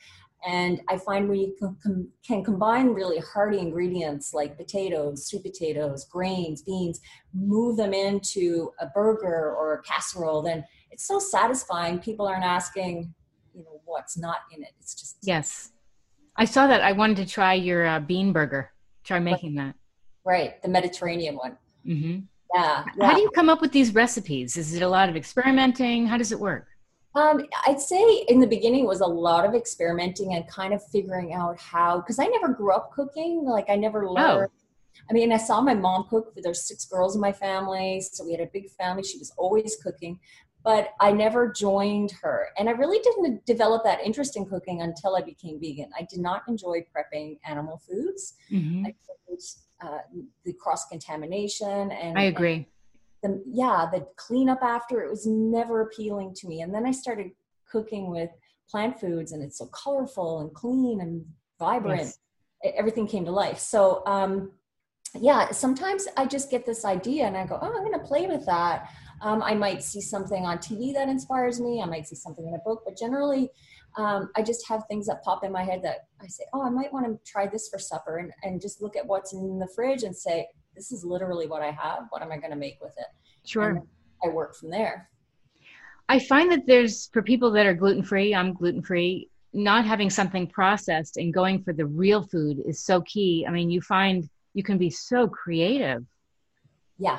and 0.46 0.80
I 0.88 0.98
find 0.98 1.28
when 1.28 1.40
you 1.40 1.54
can, 1.58 1.76
com- 1.82 2.08
can, 2.24 2.44
combine 2.44 2.90
really 2.90 3.18
hearty 3.18 3.58
ingredients 3.58 4.32
like 4.32 4.56
potatoes, 4.56 5.26
sweet 5.26 5.42
potatoes, 5.42 6.04
grains, 6.04 6.62
beans, 6.62 7.00
move 7.34 7.76
them 7.76 7.92
into 7.92 8.70
a 8.80 8.86
burger 8.86 9.56
or 9.56 9.74
a 9.74 9.82
casserole, 9.82 10.42
then 10.42 10.64
it's 10.92 11.06
so 11.06 11.18
satisfying. 11.18 11.98
People 11.98 12.26
aren't 12.26 12.44
asking, 12.44 13.12
what's 13.88 14.16
not 14.16 14.38
in 14.54 14.62
it. 14.62 14.70
It's 14.80 14.94
just 14.94 15.16
yes. 15.22 15.72
I 16.36 16.44
saw 16.44 16.66
that. 16.68 16.82
I 16.82 16.92
wanted 16.92 17.16
to 17.16 17.26
try 17.26 17.54
your 17.54 17.86
uh, 17.86 18.00
bean 18.00 18.32
burger. 18.32 18.70
Try 19.02 19.18
making 19.18 19.54
that. 19.56 19.74
Right, 20.24 20.62
the 20.62 20.68
Mediterranean 20.68 21.36
one. 21.36 21.56
Mm-hmm. 21.86 22.20
Yeah, 22.54 22.84
yeah. 22.96 23.06
How 23.06 23.14
do 23.14 23.20
you 23.20 23.30
come 23.30 23.48
up 23.48 23.60
with 23.60 23.72
these 23.72 23.94
recipes? 23.94 24.56
Is 24.56 24.74
it 24.74 24.82
a 24.82 24.88
lot 24.88 25.08
of 25.08 25.16
experimenting? 25.16 26.06
How 26.06 26.16
does 26.16 26.32
it 26.32 26.38
work? 26.38 26.66
Um, 27.14 27.44
I'd 27.66 27.80
say 27.80 28.24
in 28.28 28.38
the 28.38 28.46
beginning 28.46 28.84
it 28.84 28.86
was 28.86 29.00
a 29.00 29.06
lot 29.06 29.44
of 29.44 29.54
experimenting 29.54 30.34
and 30.34 30.46
kind 30.46 30.72
of 30.72 30.82
figuring 30.92 31.32
out 31.32 31.58
how, 31.58 31.96
because 31.96 32.18
I 32.18 32.26
never 32.26 32.48
grew 32.48 32.72
up 32.72 32.92
cooking. 32.92 33.44
Like 33.44 33.68
I 33.68 33.76
never 33.76 34.04
oh. 34.04 34.12
learned. 34.12 34.50
Oh. 34.50 35.02
I 35.10 35.12
mean, 35.12 35.32
I 35.32 35.38
saw 35.38 35.60
my 35.60 35.74
mom 35.74 36.04
cook. 36.10 36.34
For 36.34 36.42
there's 36.42 36.66
six 36.66 36.84
girls 36.84 37.14
in 37.14 37.20
my 37.20 37.32
family, 37.32 38.00
so 38.00 38.24
we 38.24 38.32
had 38.32 38.40
a 38.40 38.50
big 38.52 38.70
family. 38.70 39.02
She 39.02 39.18
was 39.18 39.32
always 39.36 39.76
cooking 39.82 40.18
but 40.64 40.94
I 41.00 41.12
never 41.12 41.52
joined 41.52 42.12
her. 42.22 42.48
And 42.58 42.68
I 42.68 42.72
really 42.72 42.98
didn't 42.98 43.46
develop 43.46 43.84
that 43.84 44.00
interest 44.00 44.36
in 44.36 44.44
cooking 44.44 44.82
until 44.82 45.16
I 45.16 45.22
became 45.22 45.60
vegan. 45.60 45.90
I 45.98 46.06
did 46.10 46.20
not 46.20 46.42
enjoy 46.48 46.84
prepping 46.94 47.38
animal 47.44 47.80
foods. 47.88 48.34
Mm-hmm. 48.50 48.86
Uh, 49.80 49.98
the 50.44 50.52
cross 50.54 50.86
contamination 50.86 51.92
and 51.92 52.18
I 52.18 52.22
agree. 52.22 52.66
And 53.22 53.34
the, 53.34 53.42
yeah, 53.46 53.88
the 53.92 54.08
cleanup 54.16 54.62
after 54.62 55.02
it 55.02 55.08
was 55.08 55.26
never 55.26 55.82
appealing 55.82 56.34
to 56.38 56.48
me. 56.48 56.62
And 56.62 56.74
then 56.74 56.84
I 56.84 56.90
started 56.90 57.30
cooking 57.70 58.10
with 58.10 58.30
plant 58.68 58.98
foods, 58.98 59.32
and 59.32 59.42
it's 59.42 59.58
so 59.58 59.66
colorful 59.66 60.40
and 60.40 60.52
clean 60.52 61.00
and 61.00 61.24
vibrant. 61.58 62.00
Yes. 62.00 62.18
Everything 62.76 63.06
came 63.06 63.24
to 63.24 63.30
life. 63.30 63.58
So, 63.58 64.02
um, 64.06 64.50
yeah, 65.14 65.50
sometimes 65.52 66.08
I 66.16 66.26
just 66.26 66.50
get 66.50 66.66
this 66.66 66.84
idea 66.84 67.24
and 67.26 67.36
I 67.36 67.46
go, 67.46 67.58
oh, 67.60 67.66
I'm 67.66 67.84
going 67.84 67.92
to 67.92 67.98
play 68.00 68.26
with 68.26 68.44
that. 68.46 68.90
Um, 69.20 69.42
I 69.42 69.54
might 69.54 69.82
see 69.82 70.00
something 70.00 70.44
on 70.44 70.58
TV 70.58 70.94
that 70.94 71.08
inspires 71.08 71.60
me. 71.60 71.82
I 71.82 71.86
might 71.86 72.06
see 72.06 72.16
something 72.16 72.46
in 72.46 72.54
a 72.54 72.58
book, 72.58 72.82
but 72.84 72.96
generally, 72.96 73.50
um, 73.96 74.30
I 74.36 74.42
just 74.42 74.66
have 74.68 74.84
things 74.88 75.06
that 75.06 75.22
pop 75.24 75.44
in 75.44 75.50
my 75.50 75.64
head 75.64 75.82
that 75.82 76.06
I 76.20 76.26
say, 76.26 76.44
oh, 76.52 76.62
I 76.62 76.70
might 76.70 76.92
want 76.92 77.06
to 77.06 77.30
try 77.30 77.46
this 77.46 77.68
for 77.68 77.78
supper 77.78 78.18
and, 78.18 78.32
and 78.42 78.60
just 78.60 78.80
look 78.80 78.96
at 78.96 79.06
what's 79.06 79.32
in 79.32 79.58
the 79.58 79.68
fridge 79.74 80.04
and 80.04 80.14
say, 80.14 80.46
this 80.76 80.92
is 80.92 81.04
literally 81.04 81.48
what 81.48 81.62
I 81.62 81.72
have. 81.72 82.04
What 82.10 82.22
am 82.22 82.30
I 82.30 82.36
going 82.36 82.52
to 82.52 82.56
make 82.56 82.78
with 82.80 82.92
it? 82.96 83.06
Sure. 83.44 83.70
And 83.70 83.82
I 84.24 84.28
work 84.28 84.54
from 84.54 84.70
there. 84.70 85.10
I 86.08 86.20
find 86.20 86.50
that 86.52 86.66
there's, 86.66 87.08
for 87.12 87.22
people 87.22 87.50
that 87.52 87.66
are 87.66 87.74
gluten 87.74 88.02
free, 88.02 88.34
I'm 88.34 88.54
gluten 88.54 88.82
free, 88.82 89.28
not 89.52 89.84
having 89.84 90.10
something 90.10 90.46
processed 90.46 91.16
and 91.16 91.34
going 91.34 91.62
for 91.62 91.72
the 91.72 91.86
real 91.86 92.22
food 92.22 92.62
is 92.66 92.80
so 92.80 93.00
key. 93.02 93.44
I 93.46 93.50
mean, 93.50 93.70
you 93.70 93.80
find 93.80 94.28
you 94.54 94.62
can 94.62 94.78
be 94.78 94.90
so 94.90 95.28
creative. 95.28 96.04
Yeah. 96.98 97.18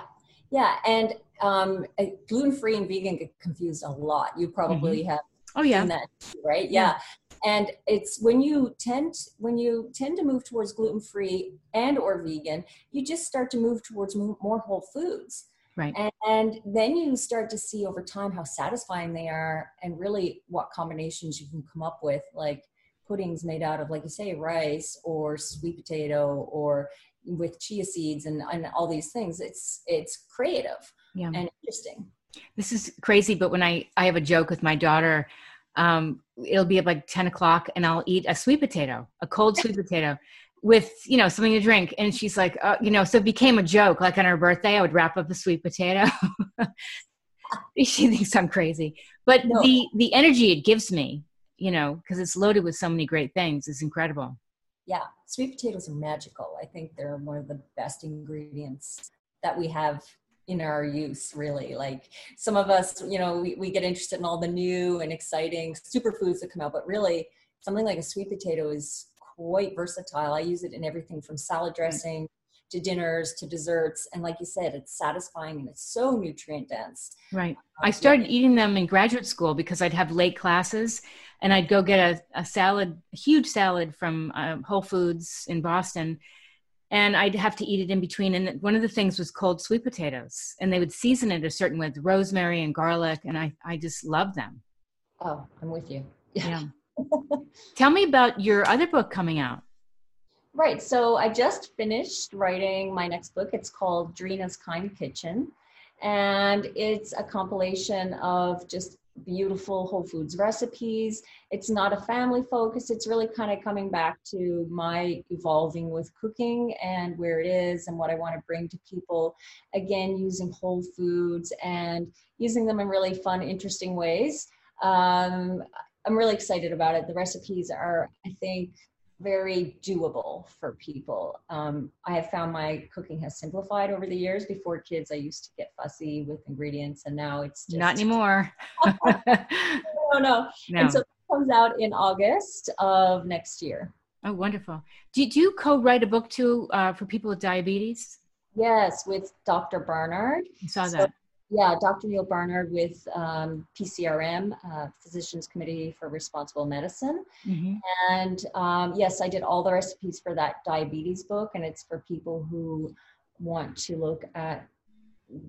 Yeah. 0.51 0.75
And 0.85 1.15
um, 1.41 1.85
gluten 2.27 2.51
free 2.51 2.77
and 2.77 2.87
vegan 2.87 3.17
get 3.17 3.37
confused 3.39 3.83
a 3.83 3.89
lot. 3.89 4.31
You 4.37 4.49
probably 4.49 4.99
mm-hmm. 4.99 5.09
have 5.09 5.19
oh 5.55 5.63
yeah 5.63 5.85
that 5.85 6.07
right 6.43 6.69
yeah. 6.69 6.95
yeah. 7.43 7.51
and 7.51 7.71
it's 7.87 8.21
when 8.21 8.41
you 8.41 8.75
tend 8.79 9.13
when 9.37 9.57
you 9.57 9.89
tend 9.93 10.17
to 10.17 10.23
move 10.23 10.43
towards 10.43 10.71
gluten 10.71 10.99
free 10.99 11.53
and 11.73 11.97
or 11.97 12.21
vegan 12.23 12.63
you 12.91 13.05
just 13.05 13.25
start 13.25 13.49
to 13.51 13.57
move 13.57 13.81
towards 13.83 14.15
more 14.15 14.59
whole 14.59 14.85
foods 14.93 15.47
right 15.75 15.93
and, 15.97 16.11
and 16.27 16.59
then 16.65 16.95
you 16.95 17.15
start 17.15 17.49
to 17.49 17.57
see 17.57 17.85
over 17.85 18.01
time 18.01 18.31
how 18.31 18.43
satisfying 18.43 19.13
they 19.13 19.27
are 19.27 19.71
and 19.83 19.99
really 19.99 20.41
what 20.47 20.69
combinations 20.71 21.39
you 21.39 21.47
can 21.47 21.63
come 21.71 21.81
up 21.81 21.99
with 22.03 22.23
like 22.33 22.63
puddings 23.07 23.43
made 23.43 23.63
out 23.63 23.79
of 23.79 23.89
like 23.89 24.03
you 24.03 24.09
say 24.09 24.33
rice 24.35 24.99
or 25.03 25.37
sweet 25.37 25.77
potato 25.77 26.47
or 26.51 26.89
with 27.25 27.59
chia 27.59 27.83
seeds 27.83 28.25
and, 28.25 28.41
and 28.51 28.67
all 28.75 28.87
these 28.87 29.11
things 29.11 29.39
it's 29.39 29.81
it's 29.87 30.25
creative 30.29 30.93
yeah. 31.15 31.31
and 31.33 31.49
interesting. 31.61 32.05
This 32.55 32.71
is 32.71 32.91
crazy, 33.01 33.35
but 33.35 33.51
when 33.51 33.63
I 33.63 33.87
I 33.97 34.05
have 34.05 34.15
a 34.15 34.21
joke 34.21 34.49
with 34.49 34.63
my 34.63 34.75
daughter, 34.75 35.27
um, 35.75 36.21
it'll 36.45 36.65
be 36.65 36.77
at 36.77 36.85
like 36.85 37.07
ten 37.07 37.27
o'clock, 37.27 37.69
and 37.75 37.85
I'll 37.85 38.03
eat 38.05 38.25
a 38.27 38.35
sweet 38.35 38.59
potato, 38.59 39.07
a 39.21 39.27
cold 39.27 39.57
sweet 39.57 39.75
potato, 39.83 40.17
with 40.61 40.91
you 41.05 41.17
know 41.17 41.29
something 41.29 41.53
to 41.53 41.59
drink, 41.59 41.93
and 41.97 42.13
she's 42.13 42.37
like, 42.37 42.57
uh, 42.61 42.77
you 42.81 42.91
know, 42.91 43.03
so 43.03 43.17
it 43.17 43.23
became 43.23 43.57
a 43.57 43.63
joke. 43.63 44.01
Like 44.01 44.17
on 44.17 44.25
her 44.25 44.37
birthday, 44.37 44.77
I 44.77 44.81
would 44.81 44.93
wrap 44.93 45.17
up 45.17 45.29
a 45.29 45.35
sweet 45.35 45.63
potato. 45.63 46.05
she 47.77 48.07
thinks 48.07 48.35
I'm 48.35 48.47
crazy, 48.47 48.95
but 49.25 49.45
no. 49.45 49.61
the 49.61 49.87
the 49.95 50.13
energy 50.13 50.51
it 50.51 50.65
gives 50.65 50.91
me, 50.91 51.23
you 51.57 51.71
know, 51.71 51.95
because 51.95 52.19
it's 52.19 52.35
loaded 52.35 52.63
with 52.63 52.75
so 52.75 52.89
many 52.89 53.05
great 53.05 53.33
things, 53.33 53.67
is 53.67 53.81
incredible. 53.81 54.37
Yeah, 54.85 55.03
sweet 55.27 55.51
potatoes 55.51 55.87
are 55.87 55.93
magical. 55.93 56.57
I 56.61 56.65
think 56.65 56.91
they're 56.97 57.17
one 57.17 57.37
of 57.37 57.47
the 57.47 57.61
best 57.77 58.03
ingredients 58.03 59.11
that 59.43 59.57
we 59.57 59.67
have 59.67 60.03
in 60.49 60.61
our 60.61 60.83
use 60.83 61.33
really. 61.35 61.75
Like 61.75 62.09
some 62.35 62.57
of 62.57 62.69
us 62.69 63.01
you 63.07 63.19
know 63.19 63.37
we, 63.37 63.55
we 63.55 63.71
get 63.71 63.83
interested 63.83 64.19
in 64.19 64.25
all 64.25 64.39
the 64.39 64.47
new 64.47 65.01
and 65.01 65.13
exciting 65.13 65.75
superfoods 65.75 66.39
that 66.41 66.51
come 66.51 66.61
out 66.61 66.73
but 66.73 66.85
really 66.85 67.27
something 67.61 67.85
like 67.85 67.97
a 67.97 68.03
sweet 68.03 68.29
potato 68.29 68.69
is 68.69 69.07
quite 69.35 69.75
versatile. 69.75 70.33
I 70.33 70.41
use 70.41 70.63
it 70.63 70.73
in 70.73 70.83
everything 70.83 71.21
from 71.21 71.37
salad 71.37 71.73
dressing 71.75 72.27
to 72.71 72.79
dinners 72.79 73.33
to 73.33 73.47
desserts 73.47 74.07
and 74.13 74.21
like 74.21 74.35
you 74.39 74.45
said 74.45 74.75
it's 74.75 74.97
satisfying 74.97 75.59
and 75.59 75.69
it's 75.69 75.91
so 75.91 76.11
nutrient 76.11 76.69
dense. 76.69 77.15
Right. 77.33 77.57
Uh, 77.81 77.87
i 77.87 77.91
started 77.91 78.27
yeah. 78.27 78.33
eating 78.33 78.55
them 78.55 78.77
in 78.77 78.85
graduate 78.85 79.25
school 79.25 79.55
because 79.55 79.81
i'd 79.81 79.93
have 79.93 80.11
late 80.11 80.37
classes 80.37 81.01
and 81.41 81.51
i'd 81.51 81.67
go 81.67 81.81
get 81.81 81.99
a, 81.99 82.39
a 82.39 82.45
salad 82.45 83.01
a 83.13 83.17
huge 83.17 83.47
salad 83.47 83.95
from 83.95 84.31
uh, 84.35 84.57
whole 84.63 84.83
foods 84.83 85.45
in 85.47 85.61
boston 85.61 86.19
and 86.91 87.15
I'd 87.15 87.35
have 87.35 87.55
to 87.57 87.65
eat 87.65 87.81
it 87.81 87.91
in 87.91 87.99
between. 87.99 88.35
And 88.35 88.61
one 88.61 88.75
of 88.75 88.81
the 88.81 88.87
things 88.87 89.19
was 89.19 89.31
cold 89.31 89.61
sweet 89.61 89.83
potatoes, 89.83 90.55
and 90.59 90.71
they 90.71 90.79
would 90.79 90.91
season 90.91 91.31
it 91.31 91.43
a 91.43 91.49
certain 91.49 91.77
way 91.77 91.87
with 91.87 92.03
rosemary 92.03 92.63
and 92.63 92.73
garlic, 92.73 93.21
and 93.25 93.37
I 93.37 93.53
I 93.63 93.77
just 93.77 94.05
love 94.05 94.35
them. 94.35 94.61
Oh, 95.21 95.45
I'm 95.61 95.69
with 95.69 95.89
you. 95.91 96.05
Yeah. 96.33 96.63
Tell 97.75 97.89
me 97.89 98.03
about 98.03 98.39
your 98.39 98.67
other 98.67 98.87
book 98.87 99.11
coming 99.11 99.39
out. 99.39 99.61
Right. 100.53 100.81
So 100.81 101.15
I 101.17 101.29
just 101.29 101.75
finished 101.77 102.33
writing 102.33 102.93
my 102.93 103.07
next 103.07 103.35
book. 103.35 103.49
It's 103.53 103.69
called 103.69 104.15
Dreena's 104.15 104.57
Kind 104.57 104.97
Kitchen. 104.97 105.51
And 106.01 106.71
it's 106.75 107.13
a 107.13 107.23
compilation 107.23 108.13
of 108.15 108.67
just 108.67 108.97
beautiful 109.25 109.87
whole 109.87 110.05
foods 110.05 110.37
recipes. 110.37 111.21
It's 111.51 111.69
not 111.69 111.93
a 111.93 112.01
family 112.01 112.43
focus. 112.49 112.89
It's 112.89 113.07
really 113.07 113.27
kind 113.27 113.51
of 113.51 113.63
coming 113.63 113.89
back 113.89 114.19
to 114.31 114.67
my 114.69 115.23
evolving 115.29 115.89
with 115.89 116.11
cooking 116.19 116.73
and 116.83 117.17
where 117.17 117.39
it 117.39 117.47
is 117.47 117.87
and 117.87 117.97
what 117.97 118.09
i 118.09 118.15
want 118.15 118.35
to 118.35 118.43
bring 118.47 118.67
to 118.69 118.79
people. 118.89 119.35
Again 119.73 120.17
using 120.17 120.51
whole 120.51 120.83
foods 120.95 121.53
and 121.63 122.07
using 122.37 122.65
them 122.65 122.79
in 122.79 122.87
really 122.87 123.13
fun 123.13 123.41
interesting 123.41 123.95
ways. 123.95 124.47
Um, 124.81 125.63
i'm 126.05 126.17
really 126.17 126.33
excited 126.33 126.71
about 126.71 126.95
it. 126.95 127.07
The 127.07 127.13
recipes 127.13 127.69
are 127.69 128.09
i 128.25 128.35
think 128.39 128.71
very 129.19 129.77
doable 129.81 130.47
for 130.59 130.73
people. 130.73 131.39
Um, 131.49 131.91
I 132.05 132.13
have 132.13 132.29
found 132.29 132.53
my 132.53 132.87
cooking 132.93 133.19
has 133.21 133.39
simplified 133.39 133.91
over 133.91 134.05
the 134.05 134.15
years. 134.15 134.45
Before 134.45 134.79
kids, 134.79 135.11
I 135.11 135.15
used 135.15 135.45
to 135.45 135.49
get 135.57 135.71
fussy 135.81 136.23
with 136.23 136.39
ingredients, 136.47 137.03
and 137.05 137.15
now 137.15 137.41
it's 137.41 137.65
just 137.65 137.77
not 137.77 137.95
anymore. 137.95 138.51
no, 138.85 138.93
no, 140.13 140.19
no. 140.19 140.49
And 140.73 140.91
so 140.91 140.99
it 140.99 141.07
comes 141.31 141.49
out 141.49 141.79
in 141.79 141.93
August 141.93 142.69
of 142.79 143.25
next 143.25 143.61
year. 143.61 143.93
Oh, 144.23 144.33
wonderful! 144.33 144.83
Do, 145.13 145.29
do 145.29 145.39
you 145.39 145.51
co-write 145.51 146.03
a 146.03 146.07
book 146.07 146.29
too 146.29 146.67
uh, 146.71 146.93
for 146.93 147.05
people 147.05 147.29
with 147.29 147.39
diabetes? 147.39 148.19
Yes, 148.55 149.05
with 149.05 149.31
Dr. 149.45 149.79
Barnard. 149.79 150.45
I 150.63 150.67
saw 150.67 150.85
so, 150.85 150.97
that. 150.97 151.11
Yeah, 151.51 151.75
Dr. 151.81 152.07
Neal 152.07 152.23
Barnard 152.23 152.71
with 152.71 153.07
um, 153.15 153.67
PCRM, 153.79 154.55
uh, 154.71 154.87
Physicians 154.99 155.47
Committee 155.47 155.95
for 155.99 156.07
Responsible 156.07 156.65
Medicine. 156.65 157.25
Mm-hmm. 157.45 157.75
And 158.11 158.45
um, 158.53 158.93
yes, 158.95 159.19
I 159.19 159.27
did 159.29 159.41
all 159.41 159.63
the 159.63 159.73
recipes 159.73 160.19
for 160.19 160.35
that 160.35 160.57
diabetes 160.63 161.23
book, 161.23 161.51
and 161.55 161.65
it's 161.65 161.83
for 161.83 162.03
people 162.07 162.45
who 162.51 162.93
want 163.39 163.75
to 163.77 163.97
look 163.97 164.25
at 164.35 164.67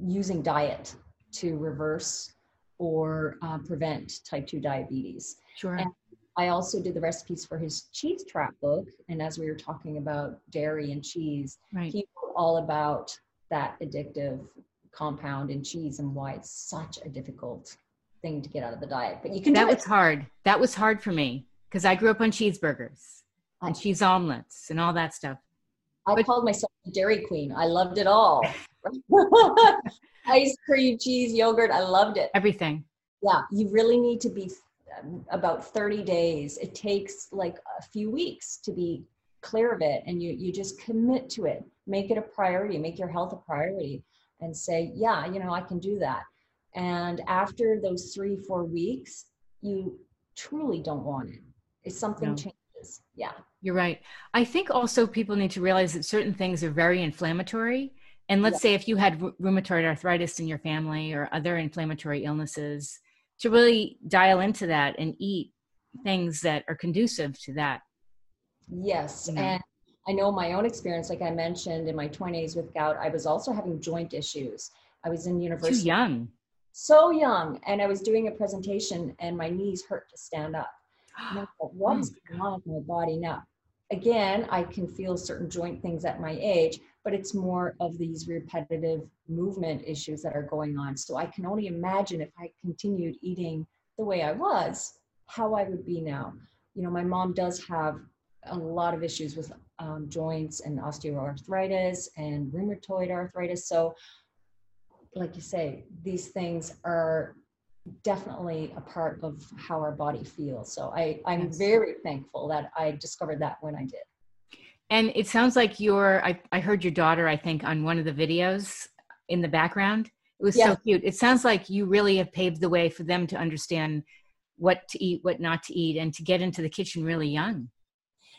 using 0.03 0.43
diet 0.43 0.95
to 1.33 1.57
reverse 1.59 2.33
or 2.79 3.37
uh, 3.43 3.59
prevent 3.59 4.25
type 4.25 4.47
2 4.47 4.59
diabetes. 4.59 5.37
Sure. 5.57 5.75
And 5.75 5.91
I 6.39 6.49
also 6.49 6.83
did 6.83 6.95
the 6.95 7.01
recipes 7.01 7.45
for 7.45 7.59
his 7.59 7.83
cheese 7.93 8.25
trap 8.25 8.55
book. 8.63 8.89
And 9.11 9.21
as 9.21 9.39
we 9.39 9.47
were 9.47 9.57
talking 9.57 9.99
about 9.99 10.39
dairy 10.51 10.93
and 10.93 11.05
cheese, 11.05 11.59
right. 11.75 11.93
he 11.93 12.07
wrote 12.17 12.33
all 12.35 12.57
about 12.57 13.15
that 13.51 13.79
addictive 13.81 14.41
compound 14.93 15.51
in 15.51 15.63
cheese 15.63 15.99
and 15.99 16.15
why 16.15 16.33
it's 16.33 16.51
such 16.51 16.99
a 17.05 17.09
difficult 17.09 17.77
thing 18.23 18.43
to 18.43 18.49
get 18.49 18.63
out 18.63 18.75
of 18.75 18.81
the 18.81 18.87
diet. 18.87 19.19
But 19.23 19.33
you 19.33 19.43
can. 19.43 19.53
That 19.53 19.67
was 19.67 19.85
hard. 19.85 20.27
That 20.45 20.59
was 20.59 20.75
hard 20.75 21.03
for 21.03 21.13
me 21.13 21.47
because 21.69 21.85
I 21.85 21.95
grew 21.95 22.11
up 22.11 22.21
on 22.21 22.31
cheeseburgers 22.31 23.23
and 23.63 23.79
cheese 23.79 24.03
omelets 24.03 24.71
and 24.71 24.81
all 24.81 24.93
that 24.95 25.15
stuff. 25.15 25.39
I 26.07 26.15
but, 26.15 26.27
called 26.27 26.45
myself 26.45 26.73
the 26.85 26.93
Dairy 26.93 27.25
Queen. 27.27 27.53
I 27.53 27.67
loved 27.67 27.99
it 27.99 28.07
all. 28.07 28.43
Ice 30.27 30.57
cream, 30.67 30.99
cheese, 30.99 31.33
yogurt. 31.33 31.71
I 31.71 31.81
loved 31.81 32.17
it. 32.17 32.31
Everything. 32.35 32.85
Yeah, 33.23 33.43
you 33.51 33.69
really 33.71 33.99
need 33.99 34.21
to 34.23 34.31
be 34.31 34.51
um, 34.99 35.25
about 35.31 35.65
30 35.65 36.03
days. 36.03 36.59
It 36.59 36.75
takes 36.75 37.29
like 37.33 37.57
a 37.79 37.83
few 37.83 38.11
weeks 38.11 38.59
to 38.65 38.73
be 38.73 39.05
clear 39.43 39.73
of 39.73 39.81
it 39.81 40.03
and 40.07 40.23
you 40.23 40.33
you 40.33 40.53
just 40.53 40.81
commit 40.81 41.31
to 41.31 41.47
it. 41.47 41.65
Make 41.87 42.11
it 42.11 42.19
a 42.19 42.23
priority, 42.23 42.79
make 42.79 42.99
your 42.99 43.09
health 43.09 43.33
a 43.33 43.37
priority 43.37 44.03
and 44.41 44.57
say, 44.57 44.93
yeah, 44.95 45.27
you 45.27 45.41
know, 45.41 45.53
I 45.53 45.61
can 45.61 45.79
do 45.79 45.99
that. 45.99 46.23
And 46.75 47.21
after 47.27 47.81
those 47.83 48.13
3 48.15 48.37
4 48.47 48.65
weeks, 48.65 49.27
you 49.61 49.99
truly 50.37 50.83
don't 50.83 51.05
want 51.05 51.31
it. 51.31 51.41
It's 51.85 51.99
something 51.99 52.31
no. 52.31 52.35
changes. 52.35 53.03
Yeah. 53.15 53.33
You're 53.63 53.75
right. 53.75 54.01
I 54.33 54.45
think 54.45 54.71
also 54.71 55.07
people 55.07 55.37
need 55.37 55.51
to 55.53 55.61
realize 55.61 55.93
that 55.93 56.05
certain 56.05 56.33
things 56.33 56.65
are 56.65 56.71
very 56.71 57.03
inflammatory 57.03 57.93
and 58.31 58.43
let's 58.43 58.59
yeah. 58.65 58.71
say 58.71 58.75
if 58.75 58.87
you 58.87 58.95
had 58.97 59.19
rheumatoid 59.19 59.85
arthritis 59.85 60.39
in 60.39 60.47
your 60.47 60.61
family 60.61 61.13
or 61.13 61.29
other 61.33 61.59
inflammatory 61.59 62.25
illnesses, 62.25 63.01
to 63.41 63.51
really 63.51 63.99
dial 64.07 64.39
into 64.39 64.69
that 64.69 64.95
and 65.01 65.17
eat 65.19 65.53
things 66.05 66.41
that 66.43 66.65
are 66.69 66.77
conducive 66.77 67.39
to 67.43 67.55
that. 67.55 67.81
Yes. 68.69 69.29
And 69.29 69.61
I 70.09 70.13
know 70.13 70.33
my 70.33 70.53
own 70.53 70.65
experience, 70.65 71.11
like 71.11 71.23
I 71.23 71.31
mentioned 71.31 71.89
in 71.89 71.97
my 71.97 72.09
20s 72.09 72.57
with 72.57 72.73
gout, 72.75 72.97
I 72.97 73.09
was 73.09 73.27
also 73.27 73.53
having 73.53 73.81
joint 73.81 74.15
issues. 74.15 74.71
I 75.05 75.09
was 75.09 75.27
in 75.27 75.41
university. 75.41 75.83
Too 75.83 75.89
young. 75.89 76.29
So 76.73 77.11
young. 77.11 77.61
And 77.67 77.83
I 77.83 77.87
was 77.87 78.01
doing 78.01 78.29
a 78.29 78.33
presentation 78.33 79.15
and 79.19 79.37
my 79.37 79.51
knees 79.51 79.85
hurt 79.85 80.09
to 80.11 80.17
stand 80.17 80.57
up. 80.57 80.71
What 81.59 81.99
is 81.99 82.13
oh 82.13 82.29
going 82.29 82.41
on 82.41 82.63
with 82.65 82.67
my 82.67 82.95
body 82.95 83.17
now? 83.17 83.43
Again, 83.91 84.47
I 84.51 84.63
can 84.63 84.87
feel 84.87 85.17
certain 85.17 85.51
joint 85.51 85.83
things 85.83 86.05
at 86.05 86.21
my 86.21 86.39
age 86.41 86.81
but 87.05 87.15
it's 87.15 87.35
more 87.35 87.77
of 87.81 87.97
these 87.99 88.29
repetitive 88.29 89.03
movement 89.29 89.83
issues 89.87 90.23
that 90.23 90.37
are 90.37 90.43
going 90.43 90.79
on. 90.79 90.97
So 90.97 91.17
I 91.17 91.27
can 91.27 91.47
only 91.47 91.67
imagine 91.67 92.21
if 92.21 92.31
I 92.39 92.51
continued 92.61 93.17
eating 93.23 93.67
the 93.97 94.05
way 94.05 94.23
I 94.23 94.33
was, 94.33 94.99
how 95.27 95.55
I 95.55 95.65
would 95.65 95.87
be 95.87 96.01
now. 96.01 96.35
You 96.75 96.83
know, 96.83 96.91
my 96.91 97.05
mom 97.05 97.33
does 97.33 97.65
have 97.67 98.01
a 98.45 98.57
lot 98.57 98.95
of 98.95 99.03
issues 99.03 99.37
with 99.37 99.53
um, 99.79 100.07
joints 100.09 100.61
and 100.61 100.79
osteoarthritis 100.79 102.09
and 102.17 102.53
rheumatoid 102.53 103.11
arthritis. 103.11 103.67
So, 103.69 103.95
like 105.15 105.35
you 105.35 105.43
say, 105.43 105.85
these 106.03 106.29
things 106.29 106.77
are 106.85 107.35
definitely 108.05 108.73
a 108.77 108.81
part 108.81 109.21
of 109.23 109.45
how 109.57 109.81
our 109.81 109.93
body 109.93 110.25
feels. 110.25 110.73
So 110.73 110.93
I, 110.95 111.21
I'm 111.27 111.47
yes. 111.47 111.59
very 111.59 111.95
thankful 112.05 112.49
that 112.49 112.71
I 112.77 112.93
discovered 112.93 113.41
that 113.41 113.57
when 113.61 113.75
I 113.75 113.85
did. 113.85 114.01
And 114.91 115.13
it 115.15 115.27
sounds 115.27 115.57
like 115.57 115.79
you're, 115.79 116.25
I, 116.25 116.41
I 116.53 116.61
heard 116.61 116.83
your 116.83 116.93
daughter, 116.93 117.29
I 117.29 117.37
think, 117.37 117.65
on 117.65 117.85
one 117.85 117.99
of 117.99 118.05
the 118.05 118.13
videos 118.13 118.87
in 119.29 119.41
the 119.41 119.49
background. 119.49 120.11
It 120.41 120.45
was 120.45 120.57
yeah. 120.57 120.71
so 120.71 120.77
cute. 120.77 121.03
It 121.05 121.15
sounds 121.15 121.45
like 121.45 121.71
you 121.71 121.85
really 121.85 122.17
have 122.17 122.33
paved 122.33 122.61
the 122.61 122.69
way 122.69 122.89
for 122.91 123.05
them 123.05 123.27
to 123.29 123.37
understand 123.37 124.03
what 124.57 124.87
to 124.89 125.03
eat, 125.03 125.21
what 125.23 125.41
not 125.41 125.63
to 125.65 125.75
eat, 125.75 125.97
and 125.97 126.13
to 126.15 126.23
get 126.23 126.41
into 126.41 126.61
the 126.61 126.69
kitchen 126.69 127.05
really 127.05 127.29
young. 127.29 127.69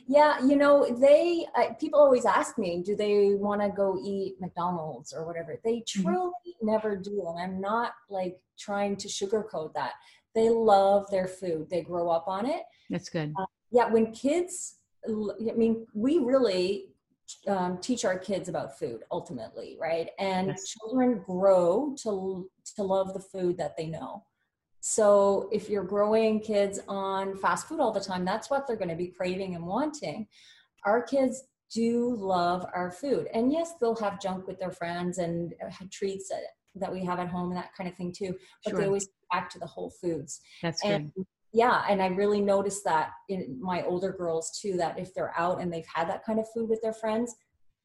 Yeah, 0.08 0.44
you 0.46 0.56
know, 0.56 0.88
they 1.00 1.46
uh, 1.56 1.74
people 1.80 2.00
always 2.00 2.26
ask 2.26 2.58
me, 2.58 2.82
do 2.84 2.96
they 2.96 3.36
want 3.36 3.62
to 3.62 3.70
go 3.70 4.00
eat 4.04 4.36
McDonald's 4.40 5.14
or 5.14 5.26
whatever? 5.26 5.60
They 5.64 5.78
mm-hmm. 5.78 6.02
truly 6.02 6.32
mm-hmm. 6.48 6.68
never 6.68 6.96
do, 6.96 7.28
and 7.28 7.40
I'm 7.40 7.62
not 7.62 7.94
like 8.10 8.38
trying 8.60 8.98
to 8.98 9.08
sugarcoat 9.08 9.74
that. 9.74 9.94
They 10.34 10.50
love 10.50 11.10
their 11.12 11.28
food. 11.28 11.70
They 11.70 11.82
grow 11.82 12.10
up 12.10 12.28
on 12.28 12.46
it. 12.46 12.64
That's 12.90 13.10
good. 13.10 13.34
Uh, 13.38 13.46
yeah, 13.72 13.90
when 13.90 14.12
kids 14.12 14.76
I 15.08 15.54
mean, 15.56 15.88
we 15.94 16.20
really 16.20 16.90
um, 17.48 17.80
teach 17.80 18.06
our 18.06 18.18
kids 18.20 18.50
about 18.50 18.78
food 18.78 19.02
ultimately, 19.12 19.78
right? 19.80 20.10
And 20.20 20.48
yes. 20.48 20.68
children 20.68 21.24
grow 21.26 21.96
to 22.04 22.50
to 22.76 22.84
love 22.84 23.14
the 23.14 23.20
food 23.20 23.58
that 23.58 23.76
they 23.78 23.88
know. 23.88 24.24
So 24.82 25.48
if 25.52 25.70
you're 25.70 25.84
growing 25.84 26.40
kids 26.40 26.80
on 26.88 27.38
fast 27.38 27.68
food 27.68 27.80
all 27.80 27.92
the 27.92 28.00
time, 28.00 28.26
that's 28.26 28.50
what 28.50 28.68
they're 28.68 28.76
going 28.76 28.90
to 28.90 28.96
be 28.96 29.08
craving 29.08 29.56
and 29.56 29.66
wanting. 29.66 30.28
Our 30.86 31.02
kids 31.02 31.44
do 31.74 32.16
love 32.16 32.66
our 32.76 32.92
food, 32.92 33.28
and 33.34 33.52
yes, 33.52 33.74
they'll 33.80 33.96
have 33.96 34.20
junk 34.20 34.48
with 34.48 34.60
their 34.60 34.72
friends 34.72 35.20
and 35.20 35.54
uh, 35.66 35.72
treats 35.90 36.28
that, 36.30 36.42
that 36.76 36.92
we 36.92 37.06
have 37.06 37.20
at 37.20 37.30
home 37.30 37.50
and 37.50 37.58
that 37.58 37.74
kind 37.78 37.90
of 37.90 37.96
thing 37.96 38.12
too. 38.12 38.36
But 38.66 38.72
sure. 38.72 38.80
they 38.80 38.86
always 38.88 39.08
back 39.32 39.50
to 39.52 39.60
the 39.60 39.68
whole 39.68 39.92
foods. 40.02 40.42
That's 40.62 40.84
and 40.84 41.14
good 41.14 41.26
yeah 41.54 41.84
and 41.90 42.02
i 42.02 42.08
really 42.08 42.42
noticed 42.42 42.84
that 42.84 43.12
in 43.30 43.58
my 43.62 43.84
older 43.84 44.12
girls 44.12 44.58
too 44.62 44.78
that 44.78 44.98
if 44.98 45.14
they're 45.14 45.38
out 45.38 45.62
and 45.62 45.72
they've 45.72 45.86
had 45.94 46.08
that 46.10 46.24
kind 46.26 46.40
of 46.40 46.46
food 46.54 46.70
with 46.70 46.82
their 46.82 46.94
friends 46.94 47.36